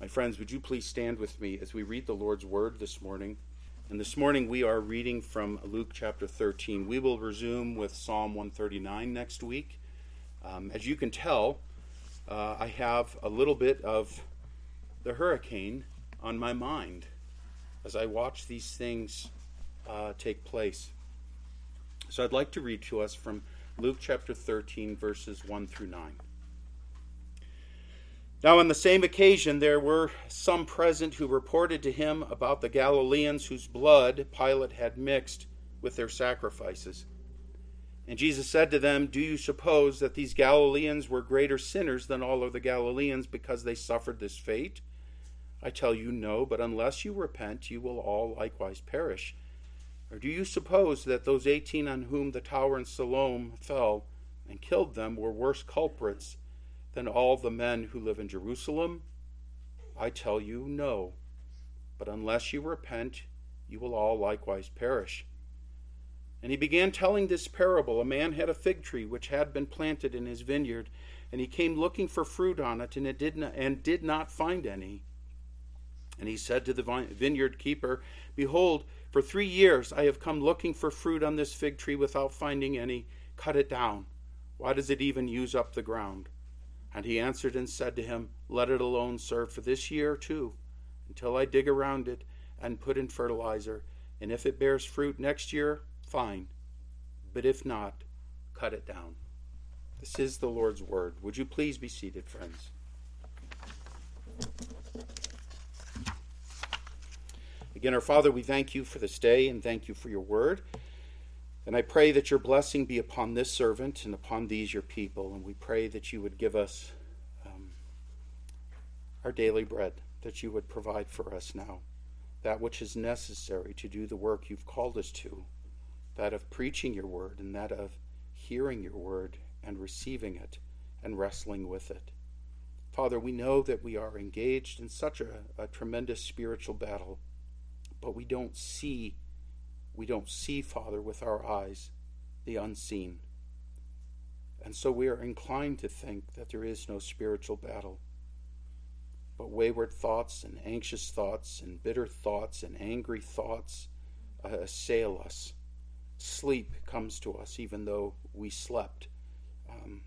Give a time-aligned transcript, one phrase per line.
[0.00, 3.02] My friends, would you please stand with me as we read the Lord's word this
[3.02, 3.36] morning?
[3.90, 6.86] And this morning we are reading from Luke chapter 13.
[6.86, 9.78] We will resume with Psalm 139 next week.
[10.42, 11.58] Um, as you can tell,
[12.26, 14.22] uh, I have a little bit of
[15.02, 15.84] the hurricane
[16.22, 17.04] on my mind
[17.84, 19.28] as I watch these things
[19.86, 20.92] uh, take place.
[22.08, 23.42] So I'd like to read to us from
[23.76, 26.12] Luke chapter 13, verses 1 through 9.
[28.42, 32.70] Now, on the same occasion, there were some present who reported to him about the
[32.70, 35.46] Galileans whose blood Pilate had mixed
[35.82, 37.04] with their sacrifices.
[38.08, 42.22] And Jesus said to them, Do you suppose that these Galileans were greater sinners than
[42.22, 44.80] all of the Galileans because they suffered this fate?
[45.62, 49.36] I tell you, no, but unless you repent, you will all likewise perish.
[50.10, 54.06] Or do you suppose that those eighteen on whom the tower in Siloam fell
[54.48, 56.38] and killed them were worse culprits?
[56.92, 59.02] Than all the men who live in Jerusalem?
[59.98, 61.14] I tell you, no.
[61.98, 63.24] But unless you repent,
[63.68, 65.26] you will all likewise perish.
[66.42, 68.00] And he began telling this parable.
[68.00, 70.88] A man had a fig tree which had been planted in his vineyard,
[71.30, 74.30] and he came looking for fruit on it, and it did not, and did not
[74.32, 75.02] find any.
[76.18, 78.02] And he said to the vineyard keeper,
[78.34, 82.32] Behold, for three years I have come looking for fruit on this fig tree without
[82.32, 83.06] finding any.
[83.36, 84.06] Cut it down.
[84.56, 86.29] Why does it even use up the ground?
[86.94, 90.54] And he answered and said to him, Let it alone, sir, for this year too,
[91.08, 92.24] until I dig around it
[92.60, 93.84] and put in fertilizer.
[94.20, 96.48] And if it bears fruit next year, fine.
[97.32, 98.04] But if not,
[98.54, 99.14] cut it down.
[100.00, 101.14] This is the Lord's word.
[101.22, 102.70] Would you please be seated, friends?
[107.76, 110.60] Again, our Father, we thank you for this day and thank you for your word.
[111.70, 115.32] And I pray that your blessing be upon this servant and upon these your people.
[115.32, 116.90] And we pray that you would give us
[117.46, 117.70] um,
[119.22, 121.78] our daily bread, that you would provide for us now
[122.42, 125.44] that which is necessary to do the work you've called us to
[126.16, 127.92] that of preaching your word and that of
[128.34, 130.58] hearing your word and receiving it
[131.04, 132.10] and wrestling with it.
[132.90, 137.20] Father, we know that we are engaged in such a, a tremendous spiritual battle,
[138.00, 139.14] but we don't see
[139.94, 141.90] we don't see, Father, with our eyes
[142.44, 143.18] the unseen.
[144.62, 147.98] And so we are inclined to think that there is no spiritual battle.
[149.38, 153.88] But wayward thoughts and anxious thoughts and bitter thoughts and angry thoughts
[154.44, 155.54] uh, assail us.
[156.18, 159.08] Sleep comes to us even though we slept.
[159.68, 160.02] Um,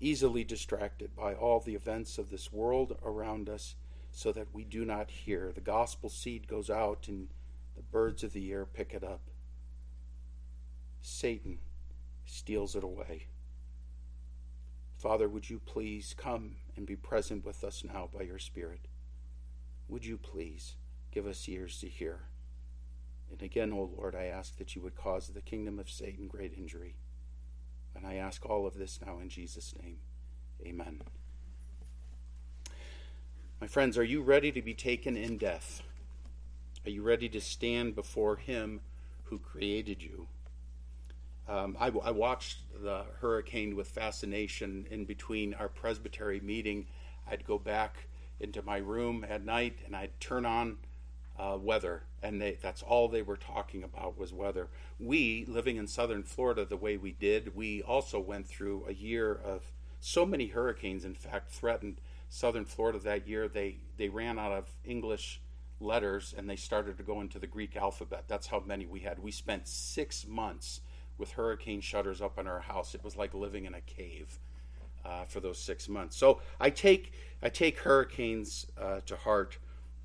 [0.00, 3.74] easily distracted by all the events of this world around us
[4.12, 5.50] so that we do not hear.
[5.52, 7.28] The gospel seed goes out and
[7.76, 9.20] the birds of the air pick it up.
[11.00, 11.58] Satan
[12.24, 13.26] steals it away.
[14.96, 18.88] Father, would you please come and be present with us now by your Spirit?
[19.88, 20.76] Would you please
[21.10, 22.20] give us ears to hear?
[23.30, 26.54] And again, O Lord, I ask that you would cause the kingdom of Satan great
[26.56, 26.94] injury.
[27.94, 29.98] And I ask all of this now in Jesus' name.
[30.64, 31.02] Amen.
[33.60, 35.82] My friends, are you ready to be taken in death?
[36.86, 38.80] Are you ready to stand before Him
[39.24, 40.28] who created you?
[41.48, 46.86] Um, I, I, watched the hurricane with fascination in between our presbytery meeting.
[47.26, 48.08] I'd go back
[48.38, 50.76] into my room at night and I'd turn on
[51.38, 54.68] uh, weather, and they, that's all they were talking about was weather.
[54.98, 59.32] We, living in southern Florida the way we did, we also went through a year
[59.32, 61.96] of so many hurricanes, in fact, threatened
[62.28, 63.48] southern Florida that year.
[63.48, 65.40] They, they ran out of English
[65.80, 68.24] letters and they started to go into the Greek alphabet.
[68.28, 69.18] That's how many we had.
[69.18, 70.80] We spent six months
[71.18, 72.94] with hurricane shutters up in our house.
[72.94, 74.38] It was like living in a cave
[75.04, 76.16] uh, for those six months.
[76.16, 79.58] So I take I take hurricanes uh, to heart,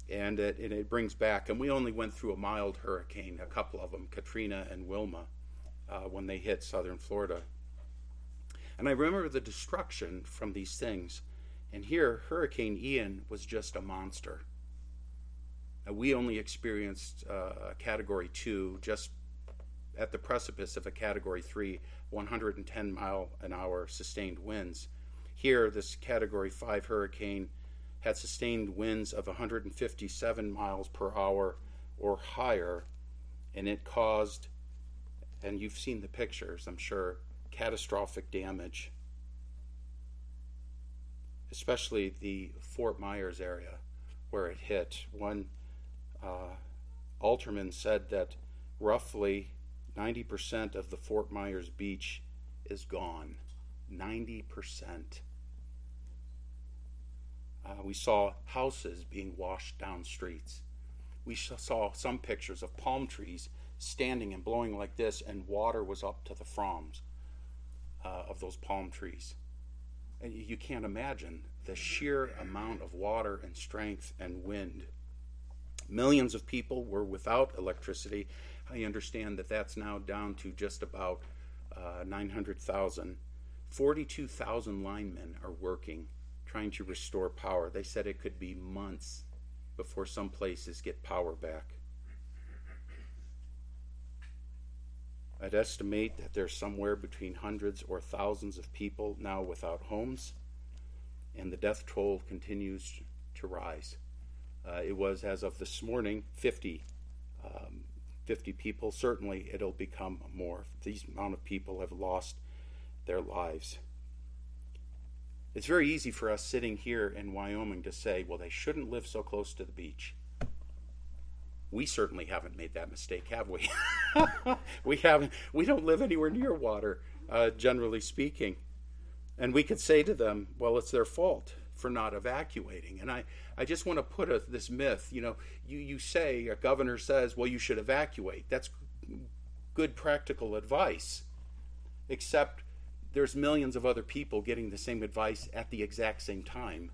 [0.09, 1.49] and it, and it brings back.
[1.49, 5.25] And we only went through a mild hurricane, a couple of them, Katrina and Wilma,
[5.89, 7.41] uh, when they hit southern Florida.
[8.77, 11.21] And I remember the destruction from these things.
[11.71, 14.41] And here, Hurricane Ian was just a monster.
[15.87, 19.11] Uh, we only experienced uh, a category two just
[19.97, 21.81] at the precipice of a category three,
[22.11, 24.87] 110 mile an hour sustained winds.
[25.35, 27.49] Here, this category five hurricane
[28.01, 31.57] had sustained winds of 157 miles per hour
[31.97, 32.85] or higher,
[33.53, 34.47] and it caused,
[35.43, 37.17] and you've seen the pictures, I'm sure,
[37.51, 38.91] catastrophic damage,
[41.51, 43.75] especially the Fort Myers area
[44.29, 45.05] where it hit.
[45.11, 45.45] One
[46.23, 46.55] uh,
[47.21, 48.35] Alterman said that
[48.79, 49.51] roughly
[49.97, 52.21] 90% of the Fort Myers beach
[52.65, 53.35] is gone.
[53.91, 54.43] 90%.
[57.65, 60.61] Uh, we saw houses being washed down streets.
[61.25, 66.03] We saw some pictures of palm trees standing and blowing like this, and water was
[66.03, 67.01] up to the fronds
[68.03, 69.35] uh, of those palm trees.
[70.21, 74.83] And you can't imagine the sheer amount of water and strength and wind.
[75.89, 78.27] Millions of people were without electricity.
[78.71, 81.21] I understand that that's now down to just about
[81.75, 83.17] uh, 900,000.
[83.69, 86.05] 42,000 linemen are working
[86.45, 87.69] trying to restore power.
[87.69, 89.23] They said it could be months
[89.77, 91.73] before some places get power back.
[95.41, 100.33] I'd estimate that there's somewhere between hundreds or thousands of people now without homes,
[101.37, 102.99] and the death toll continues
[103.35, 103.95] to rise.
[104.69, 106.83] Uh, it was, as of this morning, 50,
[107.43, 107.81] um,
[108.25, 108.91] 50 people.
[108.91, 110.65] Certainly, it'll become more.
[110.83, 112.35] These amount of people have lost
[113.05, 113.79] their lives.
[115.55, 119.07] It's very easy for us sitting here in Wyoming to say, well, they shouldn't live
[119.07, 120.13] so close to the beach.
[121.71, 123.69] We certainly haven't made that mistake, have we?
[124.83, 125.31] we haven't.
[125.53, 128.57] We don't live anywhere near water, uh, generally speaking.
[129.37, 132.99] And we could say to them, well, it's their fault for not evacuating.
[132.99, 133.23] And I,
[133.57, 135.35] I just want to put a, this myth, you know,
[135.67, 138.45] you, you say, a governor says, well, you should evacuate.
[138.49, 138.69] That's
[139.73, 141.23] good practical advice,
[142.09, 142.63] except
[143.13, 146.91] there's millions of other people getting the same advice at the exact same time.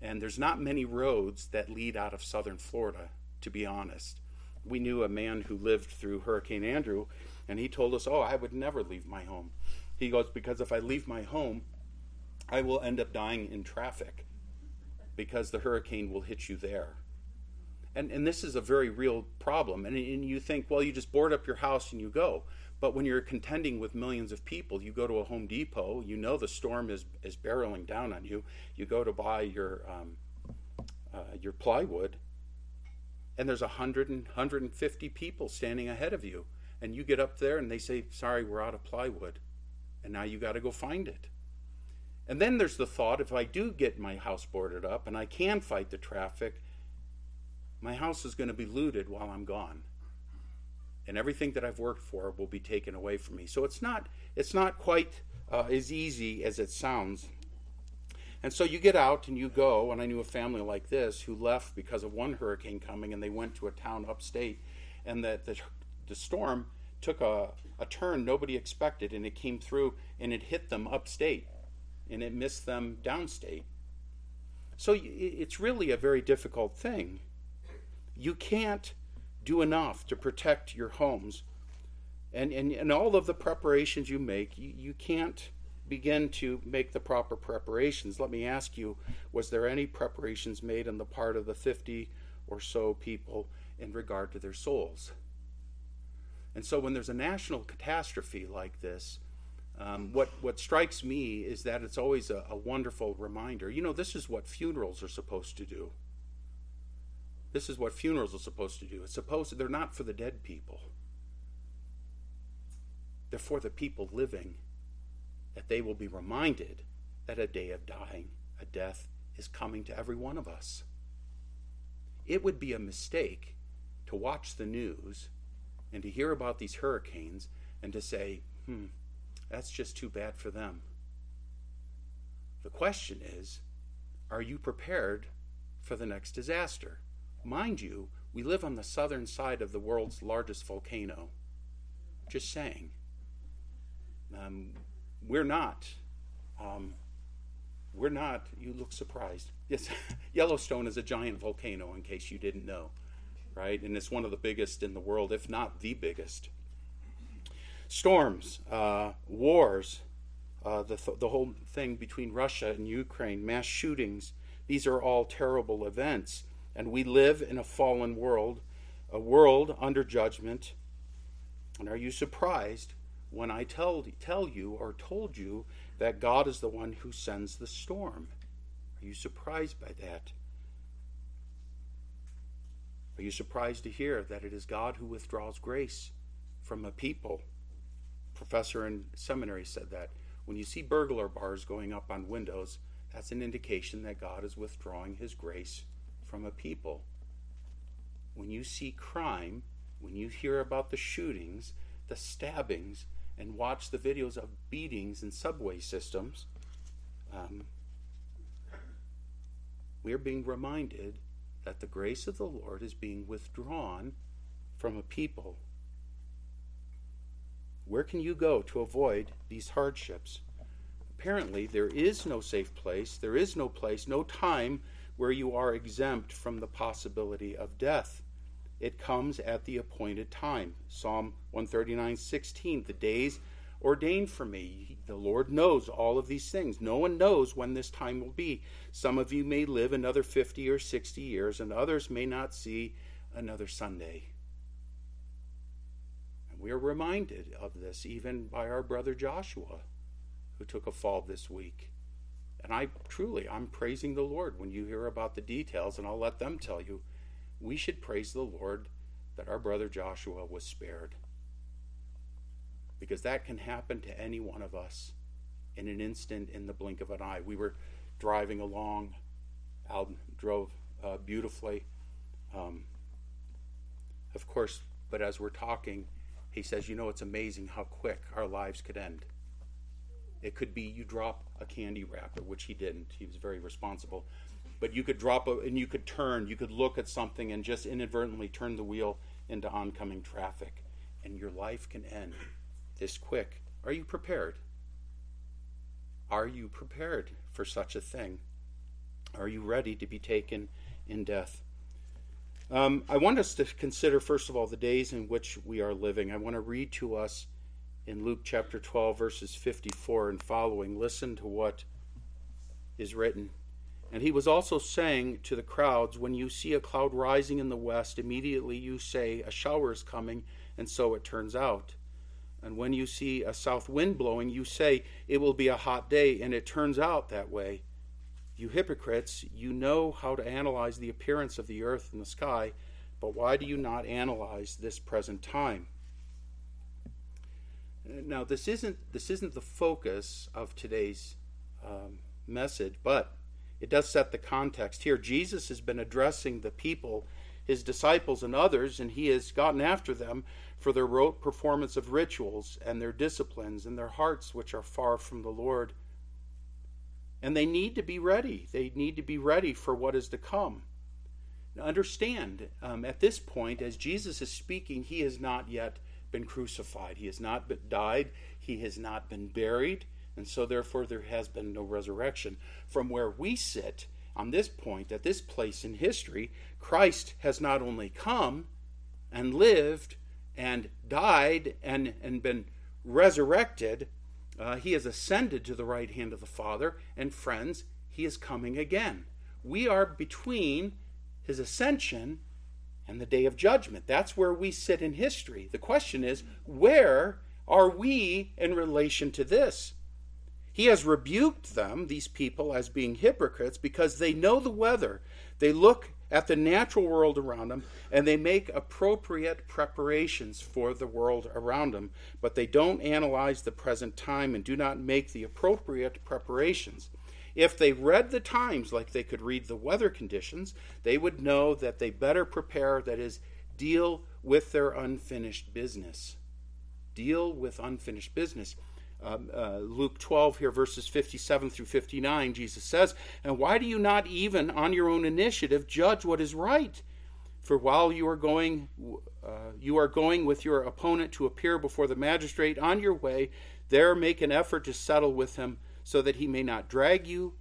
[0.00, 3.10] And there's not many roads that lead out of southern Florida,
[3.42, 4.20] to be honest.
[4.64, 7.06] We knew a man who lived through Hurricane Andrew,
[7.48, 9.50] and he told us, Oh, I would never leave my home.
[9.98, 11.62] He goes, Because if I leave my home,
[12.48, 14.26] I will end up dying in traffic
[15.16, 16.94] because the hurricane will hit you there.
[17.94, 19.86] And, and this is a very real problem.
[19.86, 22.44] And, and you think, well, you just board up your house and you go.
[22.78, 26.16] But when you're contending with millions of people, you go to a Home Depot, you
[26.16, 28.44] know the storm is, is barreling down on you.
[28.76, 30.18] You go to buy your, um,
[31.14, 32.16] uh, your plywood,
[33.38, 36.44] and there's 100 and 150 people standing ahead of you.
[36.82, 39.38] And you get up there and they say, Sorry, we're out of plywood.
[40.04, 41.28] And now you got to go find it.
[42.28, 45.26] And then there's the thought if I do get my house boarded up and I
[45.26, 46.60] can fight the traffic,
[47.80, 49.82] my house is going to be looted while I'm gone
[51.06, 53.46] and everything that I've worked for will be taken away from me.
[53.46, 55.20] So it's not it's not quite
[55.50, 57.28] uh, as easy as it sounds.
[58.42, 61.22] And so you get out and you go, and I knew a family like this
[61.22, 64.60] who left because of one hurricane coming, and they went to a town upstate,
[65.04, 65.56] and that the,
[66.06, 66.66] the storm
[67.00, 67.48] took a,
[67.78, 71.46] a turn nobody expected, and it came through and it hit them upstate,
[72.10, 73.62] and it missed them downstate.
[74.76, 77.20] So it's really a very difficult thing.
[78.16, 78.92] You can't
[79.44, 81.42] do enough to protect your homes.
[82.32, 85.50] And, and, and all of the preparations you make, you, you can't
[85.88, 88.20] begin to make the proper preparations.
[88.20, 88.96] Let me ask you
[89.32, 92.10] was there any preparations made on the part of the 50
[92.46, 93.48] or so people
[93.78, 95.12] in regard to their souls?
[96.54, 99.18] And so when there's a national catastrophe like this,
[99.78, 103.70] um, what, what strikes me is that it's always a, a wonderful reminder.
[103.70, 105.90] You know, this is what funerals are supposed to do.
[107.52, 109.02] This is what funerals are supposed to do.
[109.02, 110.80] It's supposed they're not for the dead people.
[113.30, 114.54] They're for the people living,
[115.54, 116.82] that they will be reminded
[117.26, 118.28] that a day of dying,
[118.60, 120.84] a death, is coming to every one of us.
[122.26, 123.56] It would be a mistake
[124.06, 125.28] to watch the news
[125.92, 127.48] and to hear about these hurricanes
[127.82, 128.86] and to say, hmm,
[129.50, 130.82] that's just too bad for them.
[132.62, 133.60] The question is,
[134.30, 135.26] are you prepared
[135.80, 136.98] for the next disaster?
[137.44, 141.28] Mind you, we live on the southern side of the world's largest volcano.
[142.28, 142.90] Just saying.
[144.36, 144.70] Um,
[145.26, 145.86] we're not.
[146.60, 146.94] Um,
[147.94, 148.46] we're not.
[148.58, 149.52] You look surprised.
[149.68, 149.88] Yes,
[150.34, 152.90] Yellowstone is a giant volcano, in case you didn't know,
[153.54, 153.80] right?
[153.80, 156.50] And it's one of the biggest in the world, if not the biggest.
[157.88, 160.00] Storms, uh, wars,
[160.64, 164.32] uh, the, th- the whole thing between Russia and Ukraine, mass shootings,
[164.66, 166.44] these are all terrible events
[166.76, 168.60] and we live in a fallen world,
[169.10, 170.74] a world under judgment.
[171.80, 172.92] And are you surprised
[173.30, 175.64] when I tell, tell you or told you
[175.98, 178.28] that God is the one who sends the storm?
[179.00, 180.32] Are you surprised by that?
[183.18, 186.10] Are you surprised to hear that it is God who withdraws grace
[186.62, 187.40] from a people?
[188.36, 190.10] Professor in seminary said that.
[190.44, 192.78] When you see burglar bars going up on windows,
[193.12, 195.84] that's an indication that God is withdrawing his grace
[196.24, 197.02] from a people.
[198.34, 199.62] When you see crime,
[200.00, 201.72] when you hear about the shootings,
[202.08, 203.06] the stabbings,
[203.38, 206.46] and watch the videos of beatings in subway systems,
[207.34, 207.64] um,
[210.02, 211.18] we are being reminded
[211.64, 214.12] that the grace of the Lord is being withdrawn
[214.76, 215.56] from a people.
[217.88, 220.40] Where can you go to avoid these hardships?
[221.18, 224.80] Apparently, there is no safe place, there is no place, no time
[225.16, 228.22] where you are exempt from the possibility of death.
[228.80, 230.74] It comes at the appointed time.
[230.88, 232.84] Psalm 139 16.
[232.84, 233.38] The days
[233.80, 234.98] ordained for me.
[235.06, 236.80] The Lord knows all of these things.
[236.80, 238.62] No one knows when this time will be.
[238.90, 242.94] Some of you may live another 50 or 60 years, and others may not see
[243.34, 244.24] another Sunday.
[246.56, 249.80] And we are reminded of this even by our brother Joshua,
[250.58, 251.90] who took a fall this week.
[252.64, 256.18] And I truly, I'm praising the Lord when you hear about the details, and I'll
[256.18, 257.02] let them tell you.
[257.60, 258.88] We should praise the Lord
[259.36, 261.14] that our brother Joshua was spared.
[262.98, 265.12] Because that can happen to any one of us
[265.76, 267.40] in an instant, in the blink of an eye.
[267.44, 267.74] We were
[268.18, 269.14] driving along,
[269.90, 270.08] Al
[270.38, 270.70] drove
[271.04, 271.84] uh, beautifully.
[272.54, 272.84] Um,
[274.34, 276.06] of course, but as we're talking,
[276.56, 279.20] he says, You know, it's amazing how quick our lives could end.
[280.42, 283.12] It could be you drop a candy wrapper, which he didn't.
[283.18, 284.24] He was very responsible.
[284.80, 287.62] But you could drop a, and you could turn, you could look at something and
[287.62, 290.82] just inadvertently turn the wheel into oncoming traffic.
[291.22, 292.32] And your life can end
[292.98, 293.60] this quick.
[293.84, 294.56] Are you prepared?
[296.30, 298.38] Are you prepared for such a thing?
[299.38, 300.68] Are you ready to be taken
[301.06, 301.60] in death?
[302.68, 305.94] Um, I want us to consider, first of all, the days in which we are
[305.94, 306.32] living.
[306.32, 307.46] I want to read to us
[308.08, 310.98] in Luke chapter 12, verses 54 and following.
[310.98, 311.84] Listen to what
[312.98, 313.50] is written.
[314.10, 317.68] And he was also saying to the crowds, When you see a cloud rising in
[317.68, 320.42] the west, immediately you say, A shower is coming,
[320.76, 321.94] and so it turns out.
[322.62, 326.10] And when you see a south wind blowing, you say, It will be a hot
[326.10, 327.82] day, and it turns out that way.
[328.56, 332.72] You hypocrites, you know how to analyze the appearance of the earth and the sky,
[333.20, 335.88] but why do you not analyze this present time?
[338.04, 341.36] Now, this isn't this isn't the focus of today's
[341.84, 343.32] um, message, but
[343.80, 345.18] it does set the context here.
[345.18, 347.26] Jesus has been addressing the people,
[347.64, 350.44] his disciples, and others, and he has gotten after them
[350.78, 355.18] for their rote performance of rituals and their disciplines and their hearts, which are far
[355.18, 355.92] from the Lord.
[357.42, 358.68] And they need to be ready.
[358.72, 360.82] They need to be ready for what is to come.
[361.74, 365.98] Now, understand, um, at this point, as Jesus is speaking, he has not yet
[366.32, 367.18] been crucified.
[367.18, 368.30] He has not been died.
[368.58, 370.06] He has not been buried.
[370.36, 372.56] And so, therefore, there has been no resurrection.
[372.86, 376.50] From where we sit on this point, at this place in history,
[376.80, 378.66] Christ has not only come
[379.30, 380.16] and lived
[380.56, 382.64] and died and, and been
[383.04, 384.08] resurrected,
[384.58, 386.96] uh, he has ascended to the right hand of the Father.
[387.16, 389.24] And, friends, he is coming again.
[389.62, 390.92] We are between
[391.42, 392.40] his ascension
[393.08, 394.06] and the day of judgment.
[394.06, 395.68] That's where we sit in history.
[395.70, 399.94] The question is, where are we in relation to this?
[400.72, 405.22] He has rebuked them, these people, as being hypocrites because they know the weather.
[405.58, 411.06] They look at the natural world around them and they make appropriate preparations for the
[411.06, 415.42] world around them, but they don't analyze the present time and do not make the
[415.42, 417.10] appropriate preparations.
[417.54, 421.74] If they read the times like they could read the weather conditions, they would know
[421.74, 423.40] that they better prepare, that is,
[423.78, 426.36] deal with their unfinished business.
[427.14, 428.76] Deal with unfinished business.
[429.22, 433.98] Um, uh, Luke 12, here, verses 57 through 59, Jesus says, And why do you
[433.98, 437.02] not even on your own initiative judge what is right?
[437.62, 438.88] For while you are going,
[439.44, 443.50] uh, you are going with your opponent to appear before the magistrate on your way,
[443.88, 447.54] there make an effort to settle with him so that he may not drag you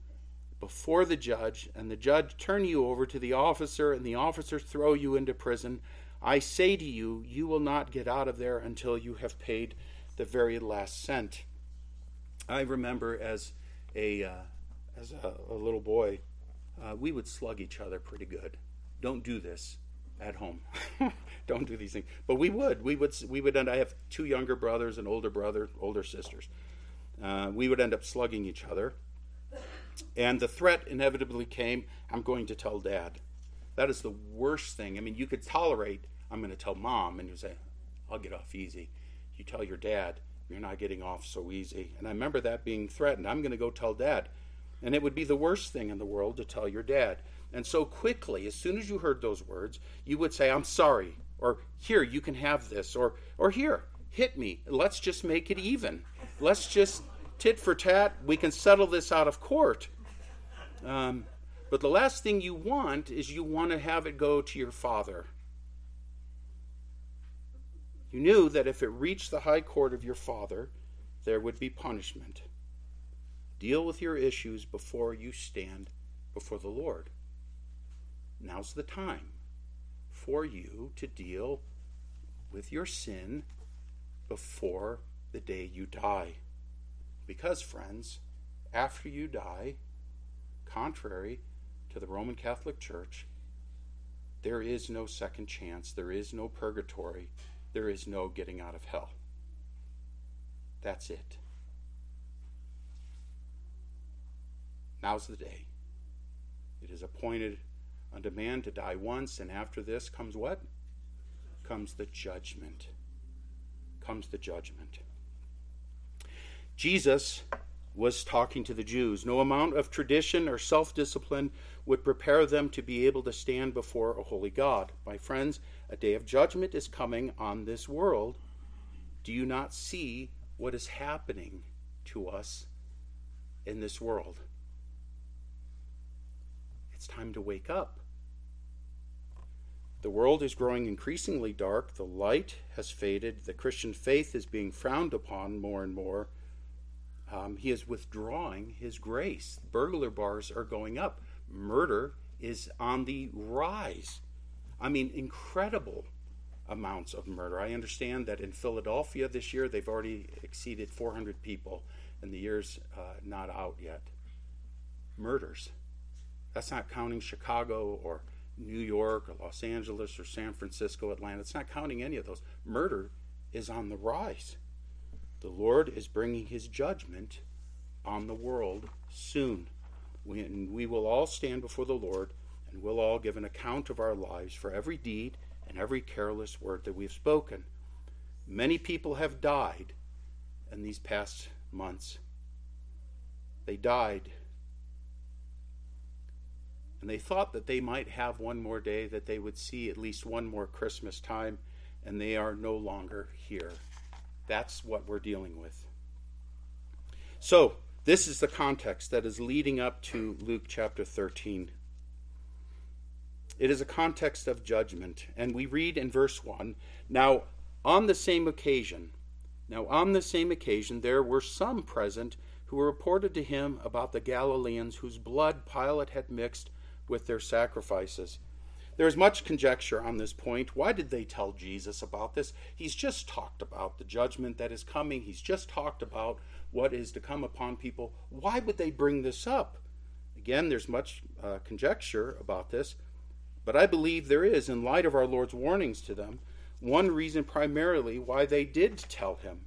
[0.59, 4.59] before the judge, and the judge turn you over to the officer, and the officer
[4.59, 5.79] throw you into prison.
[6.21, 9.75] I say to you, you will not get out of there until you have paid
[10.17, 11.43] the very last cent.
[12.47, 13.53] I remember as
[13.95, 14.43] a uh,
[14.99, 16.19] as a, a, little boy,
[16.83, 18.57] uh, we would slug each other pretty good.
[19.01, 19.77] Don't do this
[20.21, 20.61] at home.
[21.47, 22.05] Don't do these things.
[22.27, 22.83] But we would.
[22.83, 23.13] We would.
[23.27, 23.55] We would.
[23.55, 26.47] And I have two younger brothers, an older brother, older sisters.
[27.21, 28.93] Uh, we would end up slugging each other.
[30.15, 33.19] And the threat inevitably came I'm going to tell dad.
[33.75, 34.97] That is the worst thing.
[34.97, 37.53] I mean, you could tolerate, I'm going to tell mom, and you say,
[38.09, 38.89] I'll get off easy.
[39.37, 41.91] You tell your dad, you're not getting off so easy.
[41.97, 43.27] And I remember that being threatened.
[43.27, 44.29] I'm going to go tell dad.
[44.83, 47.17] And it would be the worst thing in the world to tell your dad.
[47.53, 51.15] And so quickly, as soon as you heard those words, you would say, I'm sorry,
[51.39, 54.59] or here, you can have this, or, or here, hit me.
[54.67, 56.03] Let's just make it even.
[56.39, 57.03] Let's just
[57.39, 58.15] tit for tat.
[58.25, 59.87] We can settle this out of court.
[60.85, 61.25] Um,
[61.69, 64.71] But the last thing you want is you want to have it go to your
[64.71, 65.25] father.
[68.15, 70.69] You knew that if it reached the high court of your father,
[71.25, 72.43] there would be punishment.
[73.59, 75.89] Deal with your issues before you stand
[76.33, 77.09] before the Lord.
[78.39, 79.33] Now's the time
[80.13, 81.59] for you to deal
[82.53, 83.43] with your sin
[84.29, 84.99] before
[85.33, 86.35] the day you die.
[87.27, 88.19] Because, friends,
[88.73, 89.75] after you die,
[90.63, 91.41] contrary
[91.89, 93.27] to the Roman Catholic Church,
[94.41, 97.27] there is no second chance, there is no purgatory,
[97.75, 99.09] there is no getting out of hell.
[100.81, 101.37] That's it.
[105.03, 105.65] Now's the day.
[106.81, 107.57] It is appointed
[108.15, 110.61] unto man to die once, and after this comes what?
[111.63, 112.87] Comes the judgment.
[113.99, 114.99] Comes the judgment.
[116.77, 117.43] Jesus
[117.95, 119.25] was talking to the Jews.
[119.25, 121.51] No amount of tradition or self discipline
[121.85, 124.91] would prepare them to be able to stand before a holy God.
[125.05, 125.59] My friends,
[125.89, 128.37] a day of judgment is coming on this world.
[129.23, 131.61] Do you not see what is happening
[132.05, 132.67] to us
[133.65, 134.39] in this world?
[136.93, 137.99] It's time to wake up.
[140.01, 141.95] The world is growing increasingly dark.
[141.95, 143.45] The light has faded.
[143.45, 146.27] The Christian faith is being frowned upon more and more.
[147.31, 149.59] Um, he is withdrawing his grace.
[149.71, 151.21] Burglar bars are going up.
[151.49, 154.21] Murder is on the rise.
[154.79, 156.05] I mean, incredible
[156.67, 157.59] amounts of murder.
[157.59, 161.83] I understand that in Philadelphia this year they've already exceeded 400 people,
[162.21, 164.01] and the year's uh, not out yet.
[165.17, 165.69] Murders.
[166.53, 168.21] That's not counting Chicago or
[168.57, 171.41] New York or Los Angeles or San Francisco, Atlanta.
[171.41, 172.41] It's not counting any of those.
[172.65, 173.11] Murder
[173.51, 174.57] is on the rise.
[175.45, 177.41] The Lord is bringing his judgment
[178.03, 179.67] on the world soon.
[180.25, 182.31] We, we will all stand before the Lord
[182.71, 185.37] and we'll all give an account of our lives for every deed
[185.67, 187.63] and every careless word that we've spoken.
[188.47, 189.93] Many people have died
[190.71, 192.17] in these past months.
[193.67, 194.31] They died.
[197.01, 199.97] And they thought that they might have one more day, that they would see at
[199.97, 201.59] least one more Christmas time,
[202.03, 203.73] and they are no longer here.
[204.47, 205.85] That's what we're dealing with.
[207.39, 211.71] So, this is the context that is leading up to Luke chapter 13.
[213.57, 215.27] It is a context of judgment.
[215.35, 216.75] And we read in verse 1
[217.09, 217.43] Now,
[217.83, 219.11] on the same occasion,
[219.69, 224.19] now on the same occasion, there were some present who reported to him about the
[224.19, 226.69] Galileans whose blood Pilate had mixed
[227.07, 228.39] with their sacrifices.
[228.97, 230.75] There is much conjecture on this point.
[230.75, 232.53] Why did they tell Jesus about this?
[232.73, 236.39] He's just talked about the judgment that is coming, he's just talked about
[236.71, 238.13] what is to come upon people.
[238.29, 239.77] Why would they bring this up?
[240.37, 242.95] Again, there's much uh, conjecture about this,
[243.65, 246.39] but I believe there is, in light of our Lord's warnings to them,
[246.79, 249.61] one reason primarily why they did tell him.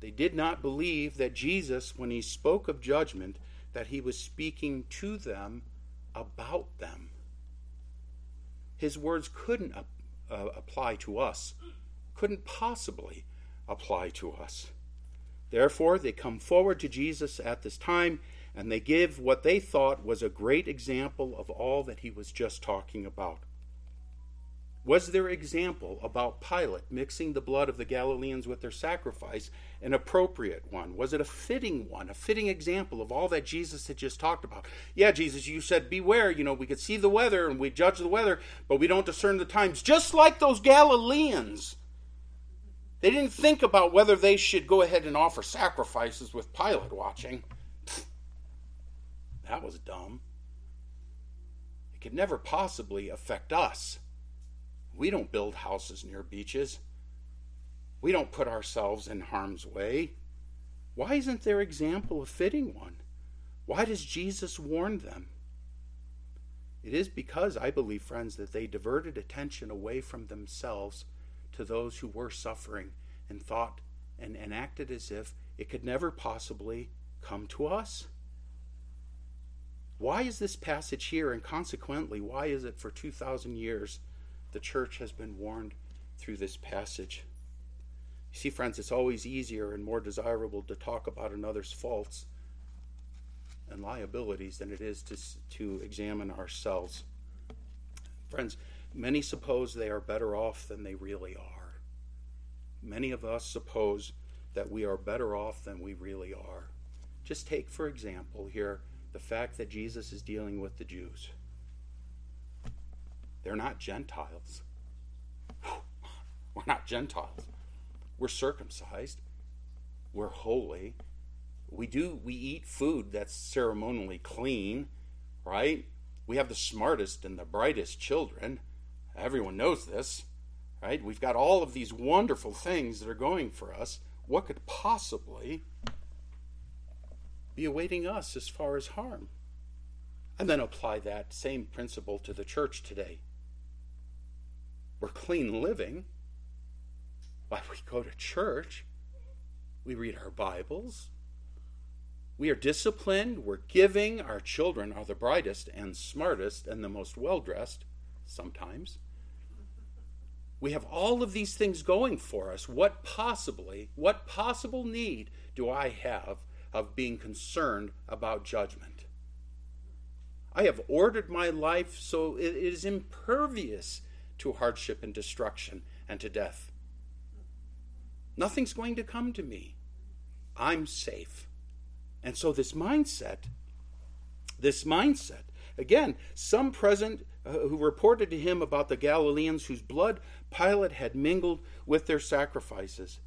[0.00, 3.36] They did not believe that Jesus, when he spoke of judgment,
[3.72, 5.62] that he was speaking to them
[6.14, 7.09] about them
[8.80, 11.52] his words couldn't uh, apply to us,
[12.14, 13.24] couldn't possibly
[13.68, 14.70] apply to us.
[15.50, 18.20] Therefore, they come forward to Jesus at this time
[18.56, 22.32] and they give what they thought was a great example of all that he was
[22.32, 23.40] just talking about.
[24.82, 29.50] Was their example about Pilate mixing the blood of the Galileans with their sacrifice
[29.82, 30.96] an appropriate one?
[30.96, 34.44] Was it a fitting one, a fitting example of all that Jesus had just talked
[34.44, 34.66] about?
[34.94, 37.98] Yeah, Jesus, you said, Beware, you know, we could see the weather and we judge
[37.98, 41.76] the weather, but we don't discern the times, just like those Galileans.
[43.00, 47.42] They didn't think about whether they should go ahead and offer sacrifices with Pilate watching.
[49.48, 50.20] That was dumb.
[51.94, 53.98] It could never possibly affect us.
[54.94, 56.78] We don't build houses near beaches.
[58.00, 60.12] We don't put ourselves in harm's way.
[60.94, 62.96] Why isn't their example a fitting one?
[63.66, 65.28] Why does Jesus warn them?
[66.82, 71.04] It is because, I believe, friends, that they diverted attention away from themselves
[71.52, 72.92] to those who were suffering
[73.28, 73.80] and thought
[74.18, 78.06] and, and acted as if it could never possibly come to us.
[79.98, 84.00] Why is this passage here, and consequently, why is it for 2,000 years
[84.52, 85.74] the church has been warned
[86.18, 87.24] through this passage.
[88.32, 92.26] You see, friends, it's always easier and more desirable to talk about another's faults
[93.70, 95.16] and liabilities than it is to,
[95.56, 97.04] to examine ourselves.
[98.28, 98.56] Friends,
[98.94, 101.80] many suppose they are better off than they really are.
[102.82, 104.12] Many of us suppose
[104.54, 106.68] that we are better off than we really are.
[107.24, 108.80] Just take, for example, here
[109.12, 111.30] the fact that Jesus is dealing with the Jews.
[113.42, 114.62] They're not Gentiles.
[116.54, 117.46] We're not Gentiles.
[118.20, 119.22] We're circumcised.
[120.12, 120.94] We're holy.
[121.70, 124.88] We do we eat food that's ceremonially clean,
[125.44, 125.86] right?
[126.26, 128.60] We have the smartest and the brightest children.
[129.16, 130.24] Everyone knows this,
[130.82, 131.02] right?
[131.02, 134.00] We've got all of these wonderful things that are going for us.
[134.26, 135.64] What could possibly
[137.56, 139.28] be awaiting us as far as harm?
[140.38, 143.18] And then apply that same principle to the church today.
[145.00, 146.04] We're clean living.
[147.50, 148.84] Why we go to church,
[149.84, 151.08] we read our Bibles,
[152.38, 157.16] we are disciplined, we're giving, our children are the brightest and smartest and the most
[157.16, 157.86] well dressed,
[158.24, 158.98] sometimes.
[160.60, 162.68] We have all of these things going for us.
[162.68, 166.38] What possibly, what possible need do I have
[166.72, 169.06] of being concerned about judgment?
[170.52, 174.02] I have ordered my life so it is impervious
[174.38, 176.69] to hardship and destruction and to death.
[178.36, 179.76] Nothing's going to come to me.
[180.56, 181.46] I'm safe.
[182.22, 183.38] And so this mindset,
[184.58, 185.44] this mindset,
[185.78, 191.14] again, some present uh, who reported to him about the Galileans whose blood Pilate had
[191.14, 193.20] mingled with their sacrifices.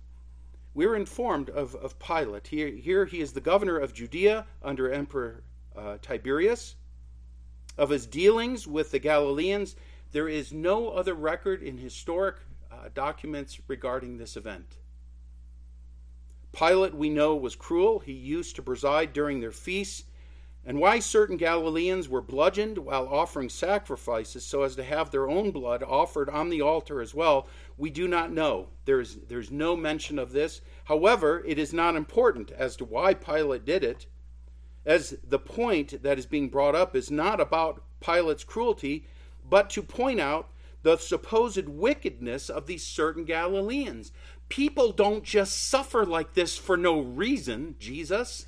[0.76, 2.48] We're informed of, of Pilate.
[2.48, 5.44] Here, here he is the governor of Judea under Emperor
[5.76, 6.76] uh, Tiberius.
[7.76, 9.76] Of his dealings with the Galileans,
[10.12, 12.36] there is no other record in historic
[12.72, 14.78] uh, documents regarding this event.
[16.54, 18.00] Pilate, we know, was cruel.
[18.00, 20.06] He used to preside during their feasts.
[20.66, 25.52] And why certain Galileans were bludgeoned while offering sacrifices so as to have their own
[25.52, 28.70] blood offered on the altar as well, we do not know.
[28.86, 30.62] There's, there's no mention of this.
[30.86, 34.06] However, it is not important as to why Pilate did it,
[34.86, 39.06] as the point that is being brought up is not about Pilate's cruelty,
[39.50, 40.50] but to point out
[40.84, 44.12] the supposed wickedness of these certain Galileans.
[44.50, 48.46] People don't just suffer like this for no reason, Jesus.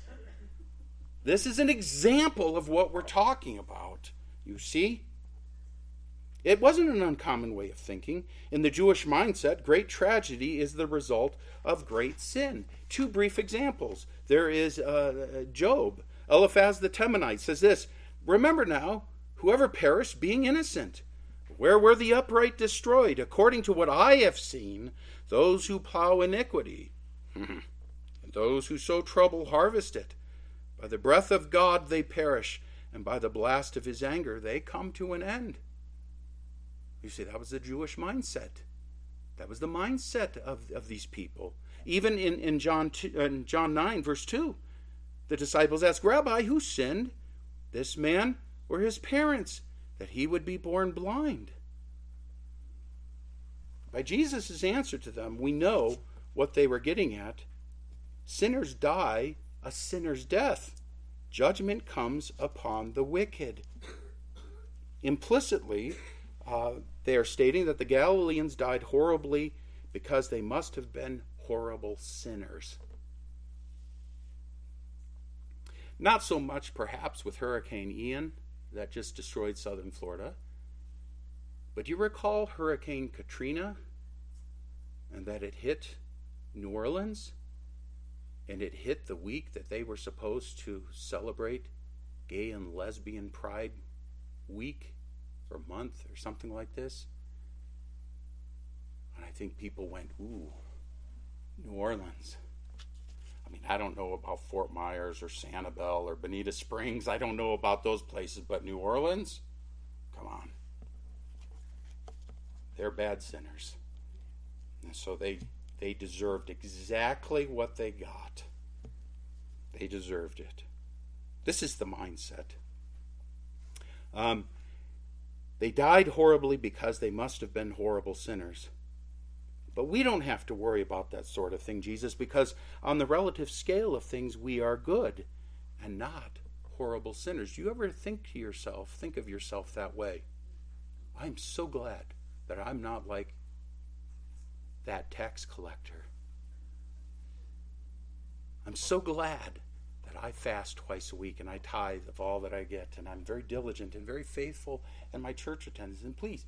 [1.24, 4.12] This is an example of what we're talking about.
[4.44, 5.02] You see?
[6.44, 8.22] It wasn't an uncommon way of thinking.
[8.52, 12.66] In the Jewish mindset, great tragedy is the result of great sin.
[12.88, 14.06] Two brief examples.
[14.28, 16.02] There is uh, Job.
[16.30, 17.88] Eliphaz the Temanite says this
[18.24, 19.04] Remember now,
[19.36, 21.02] whoever perished being innocent.
[21.56, 23.18] Where were the upright destroyed?
[23.18, 24.92] According to what I have seen,
[25.28, 26.92] those who plow iniquity,
[27.34, 27.62] and
[28.32, 30.14] those who sow trouble harvest it.
[30.80, 32.60] By the breath of God they perish,
[32.92, 35.58] and by the blast of his anger they come to an end.
[37.02, 38.62] You see, that was the Jewish mindset.
[39.36, 41.54] That was the mindset of, of these people.
[41.84, 44.56] Even in, in, John 2, in John 9, verse 2,
[45.28, 47.12] the disciples ask, Rabbi, who sinned?
[47.72, 48.36] This man
[48.68, 49.60] or his parents,
[49.98, 51.52] that he would be born blind?
[53.92, 55.98] By Jesus' answer to them, we know
[56.34, 57.44] what they were getting at.
[58.24, 60.80] Sinners die a sinner's death.
[61.30, 63.62] Judgment comes upon the wicked.
[65.02, 65.94] Implicitly,
[66.46, 66.72] uh,
[67.04, 69.54] they are stating that the Galileans died horribly
[69.92, 72.78] because they must have been horrible sinners.
[75.98, 78.32] Not so much, perhaps, with Hurricane Ian
[78.76, 80.34] that just destroyed southern Florida.
[81.74, 83.76] But do you recall Hurricane Katrina
[85.12, 85.96] and that it hit
[86.54, 87.32] New Orleans
[88.48, 91.66] and it hit the week that they were supposed to celebrate
[92.28, 93.72] gay and lesbian pride
[94.48, 94.94] week
[95.50, 97.06] or month or something like this.
[99.16, 100.52] And I think people went, ooh,
[101.64, 102.36] New Orleans.
[103.46, 107.06] I mean, I don't know about Fort Myers or Sanibel or Bonita Springs.
[107.06, 109.40] I don't know about those places, but New Orleans?
[110.16, 110.50] Come on.
[112.76, 113.76] They're bad sinners.
[114.82, 115.40] And so they
[115.78, 118.44] they deserved exactly what they got.
[119.78, 120.62] They deserved it.
[121.44, 122.56] This is the mindset.
[124.14, 124.44] Um,
[125.58, 128.70] they died horribly because they must have been horrible sinners.
[129.76, 133.04] But we don't have to worry about that sort of thing, Jesus, because on the
[133.04, 135.26] relative scale of things, we are good
[135.84, 136.38] and not
[136.78, 137.52] horrible sinners.
[137.52, 140.22] Do you ever think to yourself, think of yourself that way?
[141.20, 142.06] I'm so glad
[142.48, 143.34] that I'm not like
[144.86, 146.06] that tax collector.
[148.66, 149.60] I'm so glad
[150.06, 153.06] that I fast twice a week and I tithe of all that I get, and
[153.06, 156.02] I'm very diligent and very faithful in my church attendance.
[156.02, 156.46] And please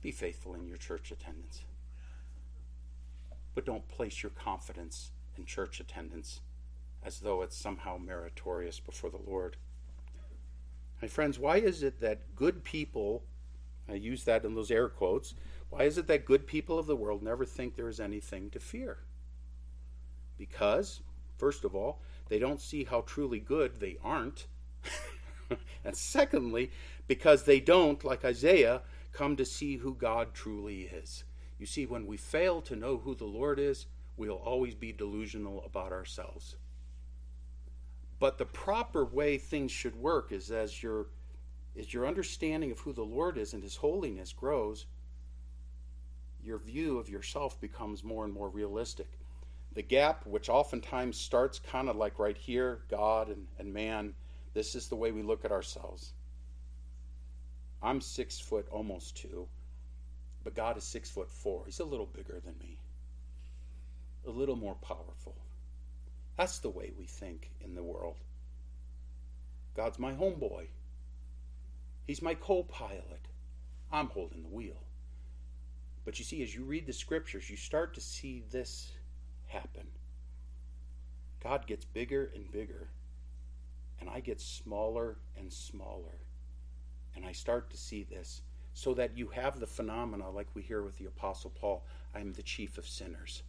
[0.00, 1.64] be faithful in your church attendance.
[3.54, 6.40] But don't place your confidence in church attendance
[7.04, 9.56] as though it's somehow meritorious before the Lord.
[11.00, 13.24] My friends, why is it that good people,
[13.88, 15.34] I use that in those air quotes,
[15.68, 18.60] why is it that good people of the world never think there is anything to
[18.60, 18.98] fear?
[20.38, 21.00] Because,
[21.38, 24.46] first of all, they don't see how truly good they aren't.
[25.84, 26.70] and secondly,
[27.08, 31.24] because they don't, like Isaiah, come to see who God truly is.
[31.62, 35.62] You see, when we fail to know who the Lord is, we'll always be delusional
[35.64, 36.56] about ourselves.
[38.18, 41.06] But the proper way things should work is as your
[41.78, 44.86] as your understanding of who the Lord is and his holiness grows,
[46.42, 49.12] your view of yourself becomes more and more realistic.
[49.74, 54.14] The gap, which oftentimes starts kind of like right here, God and, and man,
[54.52, 56.14] this is the way we look at ourselves.
[57.80, 59.46] I'm six foot, almost two,
[60.44, 61.62] but God is six foot four.
[61.66, 62.78] He's a little bigger than me,
[64.26, 65.36] a little more powerful.
[66.36, 68.16] That's the way we think in the world.
[69.74, 70.66] God's my homeboy.
[72.06, 73.28] He's my co pilot.
[73.90, 74.82] I'm holding the wheel.
[76.04, 78.90] But you see, as you read the scriptures, you start to see this
[79.46, 79.86] happen.
[81.42, 82.88] God gets bigger and bigger,
[84.00, 86.18] and I get smaller and smaller.
[87.14, 88.42] And I start to see this
[88.74, 92.32] so that you have the phenomena like we hear with the Apostle Paul I am
[92.32, 93.42] the chief of sinners.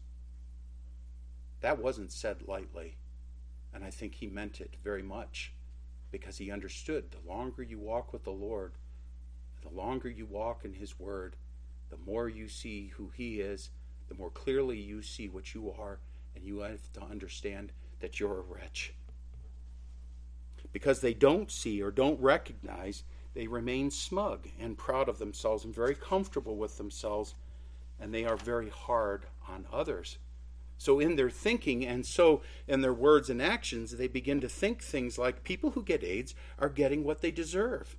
[1.62, 2.98] That wasn't said lightly,
[3.74, 5.54] and I think he meant it very much
[6.12, 8.74] because he understood the longer you walk with the Lord,
[9.62, 11.36] the longer you walk in his word,
[11.90, 13.70] the more you see who he is,
[14.10, 16.00] the more clearly you see what you are,
[16.36, 18.94] and you have to understand that you're a wretch.
[20.72, 25.74] Because they don't see or don't recognize, they remain smug and proud of themselves and
[25.74, 27.36] very comfortable with themselves,
[28.00, 30.18] and they are very hard on others.
[30.78, 34.82] So, in their thinking and so in their words and actions, they begin to think
[34.82, 37.96] things like people who get AIDS are getting what they deserve.